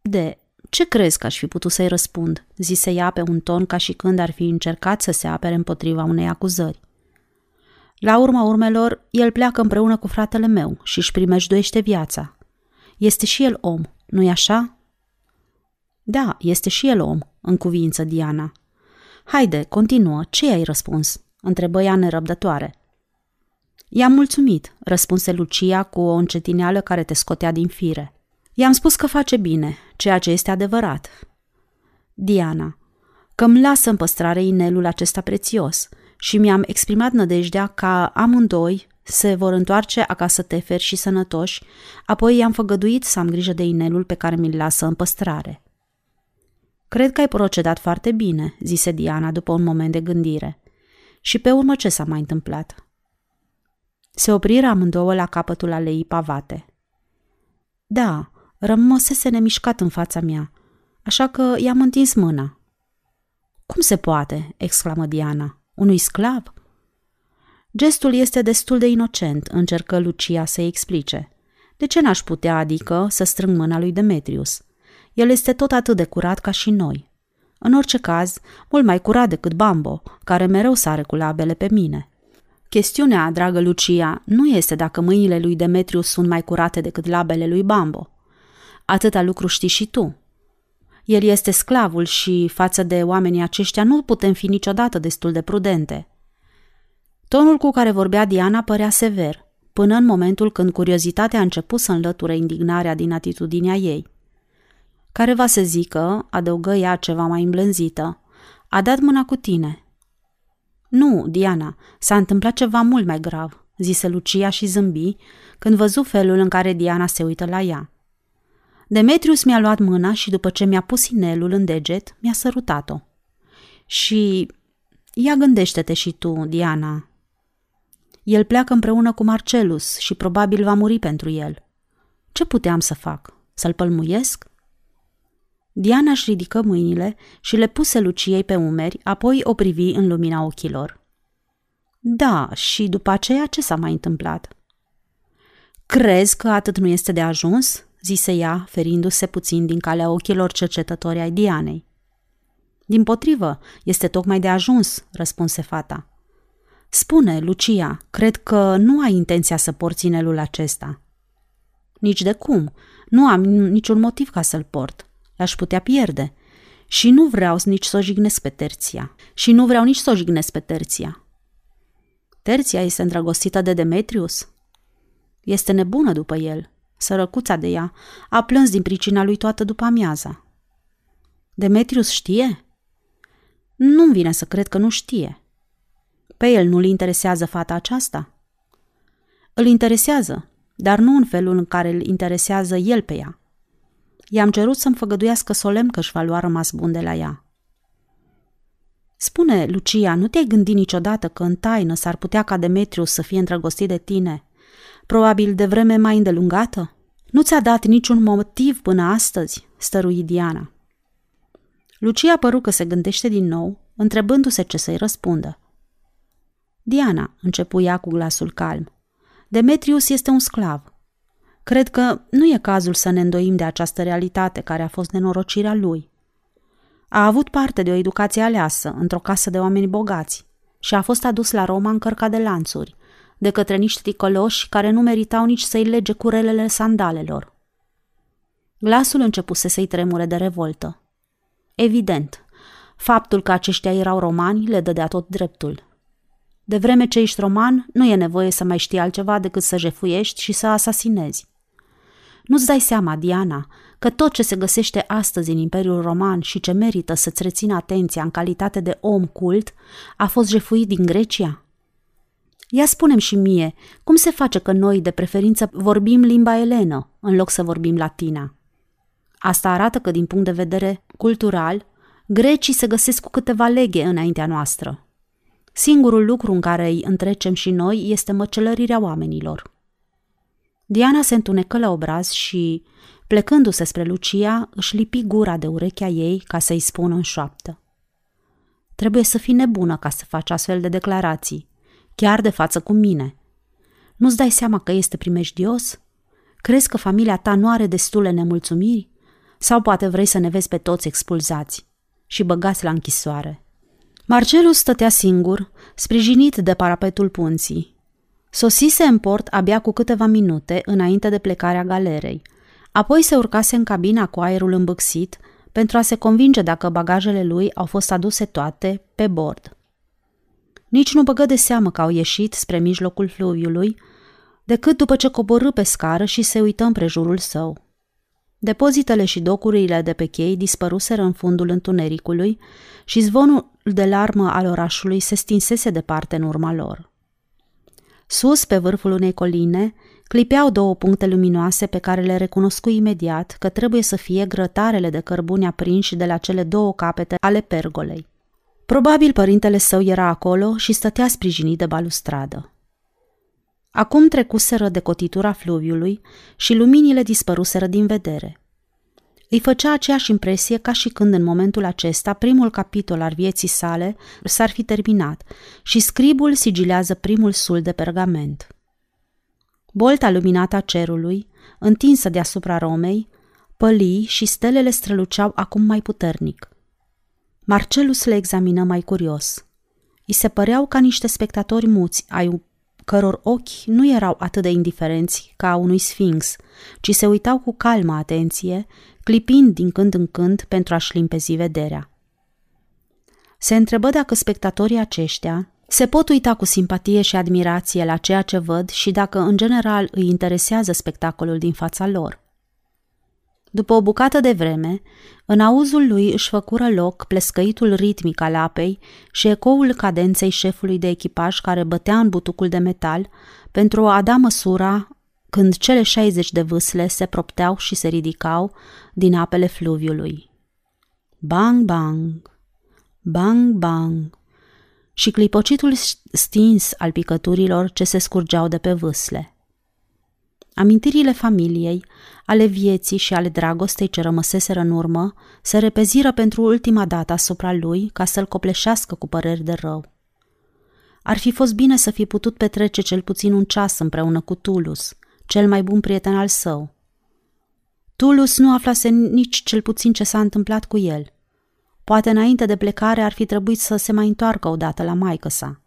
[0.00, 0.38] De,
[0.70, 2.46] ce crezi că aș fi putut să-i răspund?
[2.56, 6.02] zise ea pe un ton ca și când ar fi încercat să se apere împotriva
[6.02, 6.80] unei acuzări.
[7.98, 12.36] La urma urmelor, el pleacă împreună cu fratele meu și își primejduiește viața.
[12.96, 14.76] Este și el om, nu-i așa?
[16.02, 18.52] Da, este și el om, în cuvință Diana.
[19.24, 21.20] Haide, continuă, ce ai răspuns?
[21.40, 22.76] întrebă ea nerăbdătoare.
[23.88, 28.14] I-am mulțumit, răspunse Lucia cu o încetineală care te scotea din fire.
[28.54, 31.08] I-am spus că face bine, ceea ce este adevărat.
[32.14, 32.78] Diana,
[33.34, 39.34] că îmi lasă în păstrare inelul acesta prețios și mi-am exprimat nădejdea ca amândoi se
[39.34, 41.62] vor întoarce acasă teferi și sănătoși,
[42.06, 45.61] apoi i-am făgăduit să am grijă de inelul pe care mi-l lasă în păstrare.
[46.92, 50.62] Cred că ai procedat foarte bine, zise Diana după un moment de gândire.
[51.20, 52.88] Și pe urmă ce s-a mai întâmplat?
[54.10, 56.64] Se opriră amândouă la capătul aleii pavate.
[57.86, 60.52] Da, rămăsese nemișcat în fața mea,
[61.02, 62.60] așa că i-am întins mâna.
[63.66, 65.60] Cum se poate?" exclamă Diana.
[65.74, 66.52] Unui sclav?"
[67.76, 71.28] Gestul este destul de inocent, încercă Lucia să-i explice.
[71.76, 74.62] De ce n-aș putea, adică, să strâng mâna lui Demetrius?
[75.12, 77.10] El este tot atât de curat ca și noi.
[77.58, 78.38] În orice caz,
[78.70, 82.08] mult mai curat decât Bambo, care mereu sare cu labele pe mine.
[82.68, 87.62] Chestiunea, dragă Lucia, nu este dacă mâinile lui Demetrius sunt mai curate decât labele lui
[87.62, 88.10] Bambo.
[88.84, 90.16] Atâta lucru știi și tu.
[91.04, 96.06] El este sclavul și, față de oamenii aceștia, nu putem fi niciodată destul de prudente.
[97.28, 101.92] Tonul cu care vorbea Diana părea sever, până în momentul când curiozitatea a început să
[101.92, 104.06] înlăture indignarea din atitudinea ei.
[105.12, 108.20] Care va să zică, adăugă ea ceva mai îmblânzită,
[108.68, 109.84] a dat mâna cu tine.
[110.88, 115.16] Nu, Diana, s-a întâmplat ceva mult mai grav, zise Lucia și zâmbi
[115.58, 117.90] când văzu felul în care Diana se uită la ea.
[118.88, 123.00] Demetrius mi-a luat mâna și după ce mi-a pus inelul în deget, mi-a sărutat-o.
[123.86, 124.50] Și
[125.14, 127.08] ia gândește-te și tu, Diana.
[128.22, 131.56] El pleacă împreună cu Marcelus și probabil va muri pentru el.
[132.32, 133.34] Ce puteam să fac?
[133.54, 134.50] Să-l pălmuiesc?
[135.72, 140.42] Diana își ridică mâinile și le puse Luciei pe umeri, apoi o privi în lumina
[140.44, 141.00] ochilor.
[141.98, 144.48] Da, și după aceea ce s-a mai întâmplat?
[145.86, 147.84] Crezi că atât nu este de ajuns?
[148.02, 151.86] zise ea, ferindu-se puțin din calea ochilor cercetători ai Dianei.
[152.86, 156.06] Din potrivă, este tocmai de ajuns, răspunse fata.
[156.88, 161.00] Spune, Lucia, cred că nu ai intenția să porți inelul acesta.
[162.00, 162.72] Nici de cum.
[163.08, 165.06] Nu am niciun motiv ca să-l port.
[165.42, 166.32] L-aș putea pierde.
[166.86, 169.14] Și nu vreau nici să o jignesc pe Terția.
[169.34, 171.24] Și nu vreau nici să o jignesc pe Terția.
[172.42, 174.48] Terția este îndrăgostită de Demetrius?
[175.40, 176.70] Este nebună după el.
[176.96, 177.92] Sărăcuța de ea
[178.28, 180.44] a plâns din pricina lui toată după amiaza.
[181.54, 182.64] Demetrius știe?
[183.76, 185.40] Nu-mi vine să cred că nu știe.
[186.36, 188.34] Pe el nu-l interesează fata aceasta?
[189.54, 193.36] Îl interesează, dar nu în felul în care îl interesează el pe ea.
[194.28, 197.44] I-am cerut să-mi făgăduiască solemn că își va lua rămas bun de la ea.
[199.16, 203.38] Spune, Lucia, nu te-ai gândit niciodată că în taină s-ar putea ca Demetrius să fie
[203.38, 204.44] îndrăgostit de tine
[205.06, 206.96] Probabil de vreme mai îndelungată?
[207.30, 210.72] Nu ți-a dat niciun motiv până astăzi, stărui Diana.
[211.98, 215.58] Lucia păru că se gândește din nou, întrebându-se ce să-i răspundă.
[216.82, 218.92] Diana, începu ea cu glasul calm,
[219.48, 220.91] Demetrius este un sclav.
[221.62, 225.74] Cred că nu e cazul să ne îndoim de această realitate care a fost nenorocirea
[225.74, 226.10] lui.
[227.08, 230.46] A avut parte de o educație aleasă într-o casă de oameni bogați
[230.78, 232.96] și a fost adus la Roma încărcat de lanțuri,
[233.38, 237.52] de către niște ticăloși care nu meritau nici să-i lege curelele sandalelor.
[238.78, 241.00] Glasul începuse să-i tremure de revoltă.
[241.74, 242.44] Evident,
[242.96, 245.82] faptul că aceștia erau romani le dădea tot dreptul.
[246.64, 250.40] De vreme ce ești roman, nu e nevoie să mai știi altceva decât să jefuiești
[250.40, 251.50] și să asasinezi.
[252.52, 253.66] Nu-ți dai seama, Diana,
[253.98, 258.22] că tot ce se găsește astăzi în Imperiul Roman și ce merită să-ți rețină atenția
[258.22, 259.74] în calitate de om cult
[260.16, 261.62] a fost jefuit din Grecia?
[262.68, 263.74] Ia spunem și mie,
[264.04, 268.54] cum se face că noi, de preferință, vorbim limba elenă în loc să vorbim latina?
[269.38, 271.86] Asta arată că, din punct de vedere cultural,
[272.26, 275.06] grecii se găsesc cu câteva leghe înaintea noastră.
[275.72, 279.71] Singurul lucru în care îi întrecem și noi este măcelărirea oamenilor.
[280.92, 282.82] Diana se întunecă la obraz și,
[283.26, 287.80] plecându-se spre Lucia, își lipi gura de urechea ei ca să-i spună în șoaptă.
[288.94, 291.68] Trebuie să fii nebună ca să faci astfel de declarații,
[292.14, 293.36] chiar de față cu mine.
[294.16, 296.00] Nu-ți dai seama că este primejdios?
[296.56, 299.10] Crezi că familia ta nu are destule nemulțumiri?
[299.58, 301.86] Sau poate vrei să ne vezi pe toți expulzați
[302.26, 303.64] și băgați la închisoare?
[304.26, 307.91] Marcelus stătea singur, sprijinit de parapetul punții.
[308.54, 312.42] Sosise în port abia cu câteva minute înainte de plecarea galerei.
[312.90, 315.38] Apoi se urcase în cabina cu aerul îmbâxit
[315.72, 319.76] pentru a se convinge dacă bagajele lui au fost aduse toate pe bord.
[320.88, 323.96] Nici nu băgă de seamă că au ieșit spre mijlocul fluviului,
[324.64, 327.76] decât după ce coborâ pe scară și se uită împrejurul său.
[328.58, 332.58] Depozitele și docurile de pe chei dispăruseră în fundul întunericului
[333.04, 337.11] și zvonul de larmă al orașului se stinsese departe în urma lor.
[338.26, 339.94] Sus, pe vârful unei coline,
[340.24, 345.20] clipeau două puncte luminoase pe care le recunoscu imediat că trebuie să fie grătarele de
[345.20, 348.26] cărbuni aprinși de la cele două capete ale pergolei.
[348.86, 352.70] Probabil părintele său era acolo și stătea sprijinit de balustradă.
[353.90, 356.20] Acum trecuseră de cotitura fluviului
[356.56, 358.61] și luminile dispăruseră din vedere.
[359.52, 364.16] Îi făcea aceeași impresie ca și când în momentul acesta primul capitol al vieții sale
[364.44, 365.42] s-ar fi terminat
[365.82, 368.66] și scribul sigilează primul sul de pergament.
[369.92, 371.46] Bolta luminată a cerului,
[371.78, 373.28] întinsă deasupra Romei,
[373.76, 376.68] pălii și stelele străluceau acum mai puternic.
[377.60, 379.66] Marcelus le examină mai curios.
[380.24, 382.62] I se păreau ca niște spectatori muți ai
[383.04, 386.56] căror ochi nu erau atât de indiferenți ca a unui sfinx,
[387.00, 388.86] ci se uitau cu calmă atenție,
[389.24, 392.10] clipind din când în când pentru a-și limpezi vederea.
[393.58, 398.58] Se întrebă dacă spectatorii aceștia se pot uita cu simpatie și admirație la ceea ce
[398.58, 402.40] văd și dacă în general îi interesează spectacolul din fața lor.
[403.70, 405.02] După o bucată de vreme,
[405.44, 408.98] în auzul lui își făcură loc plescăitul ritmic al apei
[409.32, 413.28] și ecoul cadenței șefului de echipaj care bătea în butucul de metal
[413.70, 415.08] pentru a da măsura
[415.52, 418.72] când cele 60 de vâsle se propteau și se ridicau
[419.14, 420.50] din apele fluviului.
[421.38, 422.50] Bang, bang,
[423.20, 424.38] bang, bang
[425.12, 425.92] și clipocitul
[426.32, 429.56] stins al picăturilor ce se scurgeau de pe vâsle.
[430.74, 432.04] Amintirile familiei,
[432.46, 437.72] ale vieții și ale dragostei ce rămăseseră în urmă, se repeziră pentru ultima dată asupra
[437.72, 440.04] lui ca să-l copleșească cu păreri de rău.
[441.22, 445.16] Ar fi fost bine să fi putut petrece cel puțin un ceas împreună cu Tulus,
[445.52, 446.94] cel mai bun prieten al său.
[448.16, 451.32] Tulus nu aflase nici cel puțin ce s-a întâmplat cu el.
[452.04, 455.80] Poate înainte de plecare ar fi trebuit să se mai întoarcă odată la maică sa.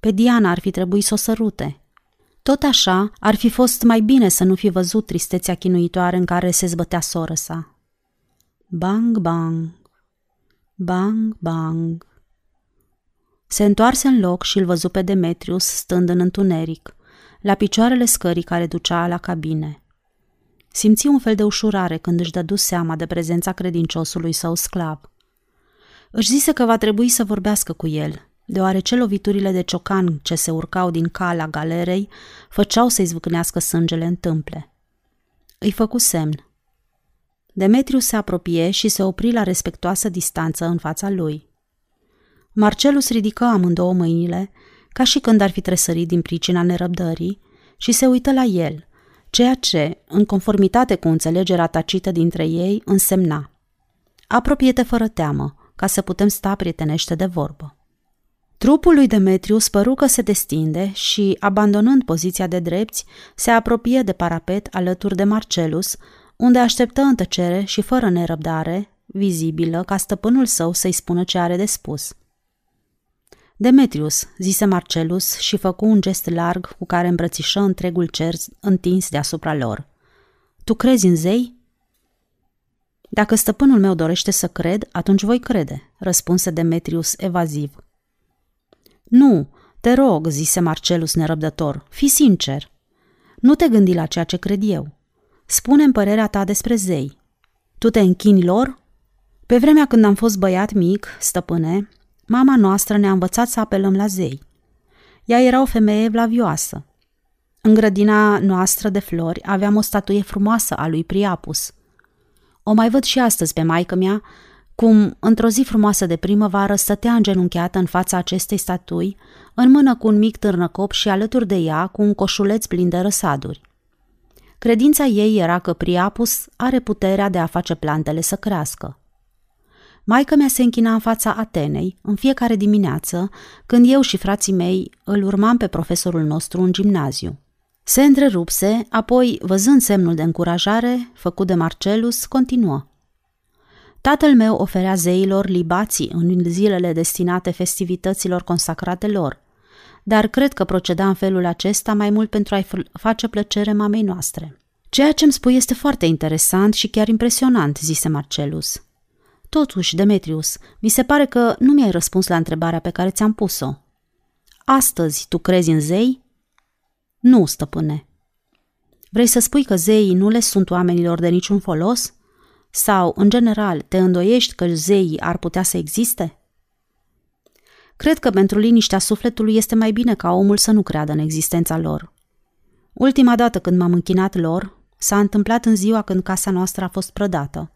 [0.00, 1.80] Pe Diana ar fi trebuit să o sărute.
[2.42, 6.50] Tot așa, ar fi fost mai bine să nu fi văzut tristețea chinuitoare în care
[6.50, 7.76] se zbătea soră sa.
[8.66, 9.68] Bang, bang,
[10.74, 12.06] bang, bang.
[13.46, 16.96] Se întoarse în loc și îl văzu pe Demetrius stând în întuneric,
[17.42, 19.82] la picioarele scării care ducea la cabine.
[20.68, 25.00] Simți un fel de ușurare când își dădu seama de prezența credinciosului său sclav.
[26.10, 30.50] Își zise că va trebui să vorbească cu el, deoarece loviturile de ciocan ce se
[30.50, 32.08] urcau din cala galerei
[32.48, 34.72] făceau să-i zvâcnească sângele în tâmple.
[35.58, 36.46] Îi făcu semn.
[37.52, 41.50] Demetriu se apropie și se opri la respectoasă distanță în fața lui.
[42.52, 44.50] Marcelus ridică amândouă mâinile,
[44.92, 47.40] ca și când ar fi tresărit din pricina nerăbdării,
[47.76, 48.86] și se uită la el,
[49.30, 53.50] ceea ce, în conformitate cu înțelegerea tacită dintre ei, însemna
[54.26, 57.76] Apropie-te fără teamă, ca să putem sta prietenește de vorbă.
[58.58, 64.12] Trupul lui Demetrius păru că se destinde și, abandonând poziția de drepți, se apropie de
[64.12, 65.96] parapet alături de Marcelus,
[66.36, 71.56] unde așteptă în tăcere și fără nerăbdare, vizibilă, ca stăpânul său să-i spună ce are
[71.56, 72.12] de spus.
[73.56, 79.54] Demetrius, zise Marcelus și făcu un gest larg cu care îmbrățișă întregul cer întins deasupra
[79.54, 79.86] lor.
[80.64, 81.60] Tu crezi în zei?
[83.08, 87.84] Dacă stăpânul meu dorește să cred, atunci voi crede, răspunse Demetrius evaziv.
[89.02, 89.48] Nu,
[89.80, 92.70] te rog, zise Marcelus nerăbdător, fi sincer.
[93.36, 94.88] Nu te gândi la ceea ce cred eu.
[95.46, 97.18] spune părerea ta despre zei.
[97.78, 98.78] Tu te închini lor?
[99.46, 101.88] Pe vremea când am fost băiat mic, stăpâne,
[102.26, 104.40] mama noastră ne-a învățat să apelăm la zei.
[105.24, 106.84] Ea era o femeie vlavioasă.
[107.60, 111.72] În grădina noastră de flori aveam o statuie frumoasă a lui Priapus.
[112.62, 114.22] O mai văd și astăzi pe maică mea,
[114.74, 119.16] cum, într-o zi frumoasă de primăvară, stătea îngenunchiată în fața acestei statui,
[119.54, 122.98] în mână cu un mic târnăcop și alături de ea cu un coșuleț plin de
[122.98, 123.60] răsaduri.
[124.58, 128.98] Credința ei era că Priapus are puterea de a face plantele să crească.
[130.04, 133.30] Maica mea se închina în fața Atenei în fiecare dimineață,
[133.66, 137.38] când eu și frații mei îl urmam pe profesorul nostru în gimnaziu.
[137.82, 142.86] Se întrerupse, apoi, văzând semnul de încurajare făcut de Marcelus, continuă.
[144.00, 149.40] Tatăl meu oferea zeilor libații în zilele destinate festivităților consacrate lor,
[150.02, 154.58] dar cred că proceda în felul acesta mai mult pentru a-i face plăcere mamei noastre.
[154.88, 158.82] Ceea ce îmi spui este foarte interesant și chiar impresionant, zise Marcelus.
[159.58, 163.74] Totuși, Demetrius, mi se pare că nu mi-ai răspuns la întrebarea pe care ți-am pus-o.
[164.64, 166.22] Astăzi tu crezi în zei?
[167.18, 168.06] Nu, stăpâne.
[169.10, 172.14] Vrei să spui că zeii nu le sunt oamenilor de niciun folos?
[172.70, 176.38] Sau, în general, te îndoiești că zeii ar putea să existe?
[177.96, 181.78] Cred că pentru liniștea sufletului este mai bine ca omul să nu creadă în existența
[181.78, 182.12] lor.
[182.92, 187.10] Ultima dată când m-am închinat lor, s-a întâmplat în ziua când casa noastră a fost
[187.10, 187.72] prădată.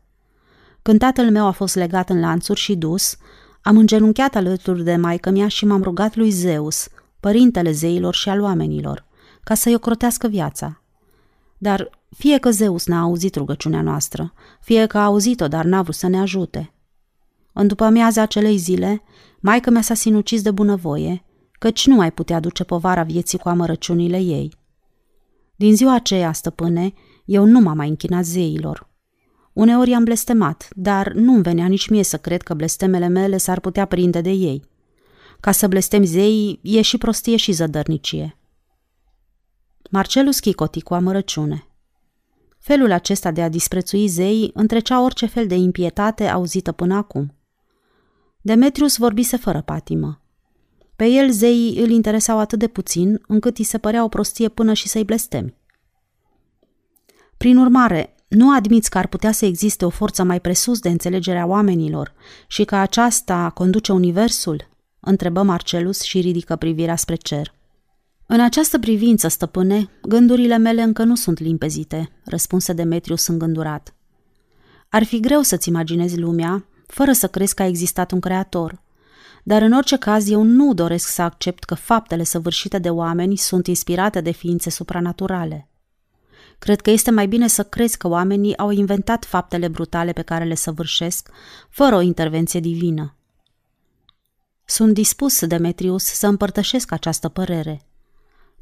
[0.87, 3.17] Când tatăl meu a fost legat în lanțuri și dus,
[3.63, 6.89] am îngenunchiat alături de maică mea și m-am rugat lui Zeus,
[7.21, 9.05] părintele zeilor și al oamenilor,
[9.45, 10.83] ca să-i ocrotească viața.
[11.59, 15.95] Dar fie că Zeus n-a auzit rugăciunea noastră, fie că a auzit-o, dar n-a vrut
[15.95, 16.75] să ne ajute.
[17.53, 19.03] În după amiaza acelei zile,
[19.41, 24.19] maică mea s-a sinucis de bunăvoie, căci nu mai putea duce povara vieții cu amărăciunile
[24.19, 24.53] ei.
[25.57, 26.93] Din ziua aceea, stăpâne,
[27.25, 28.86] eu nu m-am mai închinat zeilor.
[29.57, 33.85] Uneori i-am blestemat, dar nu-mi venea nici mie să cred că blestemele mele s-ar putea
[33.85, 34.65] prinde de ei.
[35.41, 38.39] Ca să blestem zeii e și prostie și zădărnicie.
[39.91, 41.67] Marcelus chicoti cu amărăciune.
[42.59, 47.35] Felul acesta de a disprețui zeii întrecea orice fel de impietate auzită până acum.
[48.41, 50.21] Demetrius vorbise fără patimă.
[50.97, 54.73] Pe el zeii îl interesau atât de puțin, încât îi se părea o prostie până
[54.73, 55.57] și să-i blestemi.
[57.37, 61.47] Prin urmare, nu admiți că ar putea să existe o forță mai presus de înțelegerea
[61.47, 62.15] oamenilor
[62.47, 64.69] și că aceasta conduce universul?
[65.01, 67.55] întrebă Marcelus și ridică privirea spre cer.
[68.27, 73.95] În această privință, stăpâne, gândurile mele încă nu sunt limpezite, răspunse Demetrius îngândurat.
[74.89, 78.83] Ar fi greu să-ți imaginezi lumea, fără să crezi că a existat un creator.
[79.43, 83.67] Dar în orice caz eu nu doresc să accept că faptele săvârșite de oameni sunt
[83.67, 85.69] inspirate de ființe supranaturale.
[86.59, 90.45] Cred că este mai bine să crezi că oamenii au inventat faptele brutale pe care
[90.45, 91.29] le săvârșesc,
[91.69, 93.15] fără o intervenție divină.
[94.65, 97.87] Sunt dispus, Demetrius, să împărtășesc această părere.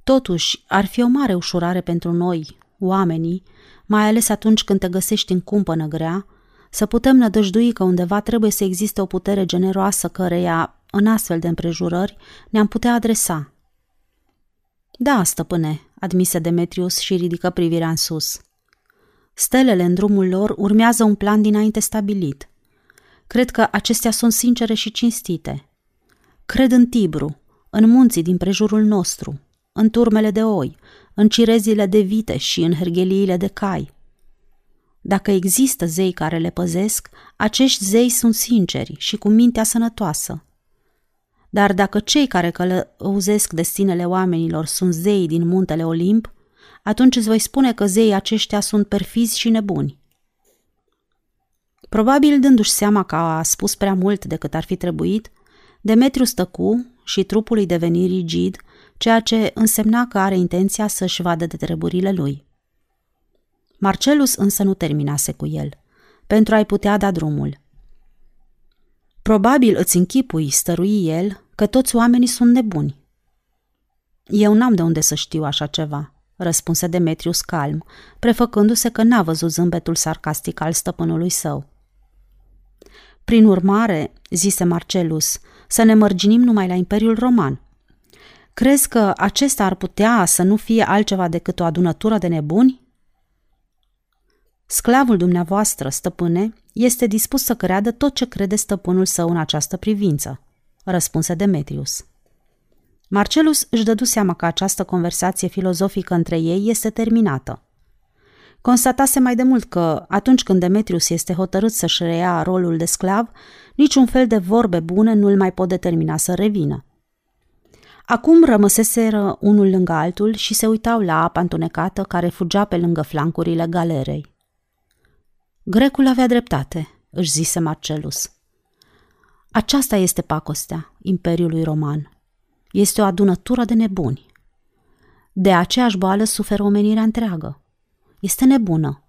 [0.05, 3.43] Totuși, ar fi o mare ușurare pentru noi, oamenii,
[3.87, 6.27] mai ales atunci când te găsești în cumpănă grea,
[6.71, 11.49] să putem nădăjdui că undeva trebuie să existe o putere generoasă căreia, în astfel de
[11.49, 12.17] împrejurări,
[12.51, 13.53] ne-am putea adresa.
[14.99, 18.41] Da, stăpâne, admise Demetrius și ridică privirea în sus.
[19.35, 22.49] Stelele în drumul lor urmează un plan dinainte stabilit.
[23.27, 25.69] Cred că acestea sunt sincere și cinstite.
[26.47, 27.41] Cred în Tibru,
[27.71, 29.41] în munții din prejurul nostru,
[29.73, 30.77] în turmele de oi,
[31.15, 33.93] în cirezile de vite și în hergheliile de cai.
[35.01, 40.45] Dacă există zei care le păzesc, acești zei sunt sinceri și cu mintea sănătoasă.
[41.55, 46.33] Dar dacă cei care călăuzesc destinele oamenilor sunt zei din muntele Olimp,
[46.83, 49.99] atunci îți voi spune că zeii aceștia sunt perfizi și nebuni.
[51.89, 55.31] Probabil dându-și seama că a spus prea mult decât ar fi trebuit,
[55.81, 58.57] Demetriu stăcu și trupul îi deveni rigid,
[58.97, 62.47] ceea ce însemna că are intenția să-și vadă de treburile lui.
[63.79, 65.69] Marcelus însă nu terminase cu el,
[66.27, 67.61] pentru a-i putea da drumul.
[69.23, 73.03] Probabil îți închipui, stărui el, că toți oamenii sunt nebuni.
[74.25, 77.85] Eu n-am de unde să știu așa ceva, răspunse Demetrius calm,
[78.19, 81.73] prefăcându-se că n-a văzut zâmbetul sarcastic al stăpânului său.
[83.25, 85.39] Prin urmare, zise Marcelus,
[85.69, 87.61] să ne mărginim numai la Imperiul Roman.
[88.55, 92.83] Crezi că acesta ar putea să nu fie altceva decât o adunătură de nebuni?
[94.67, 100.41] Sclavul dumneavoastră, stăpâne, este dispus să creadă tot ce crede stăpânul său în această privință,
[100.85, 102.05] răspunse Demetrius.
[103.09, 107.63] Marcelus își dădu seama că această conversație filozofică între ei este terminată.
[108.61, 113.31] Constatase mai de mult că, atunci când Demetrius este hotărât să-și reia rolul de sclav,
[113.75, 116.85] niciun fel de vorbe bune nu îl mai pot determina să revină.
[118.07, 123.03] Acum rămăseseră unul lângă altul și se uitau la apa întunecată care fugea pe lângă
[123.03, 124.35] flancurile galerei.
[125.63, 128.34] Grecul avea dreptate, își zise Marcelus.
[129.55, 132.11] Aceasta este pacostea Imperiului Roman.
[132.73, 134.27] Este o adunătură de nebuni.
[135.33, 137.63] De aceeași boală suferă omenirea întreagă.
[138.21, 139.03] Este nebună.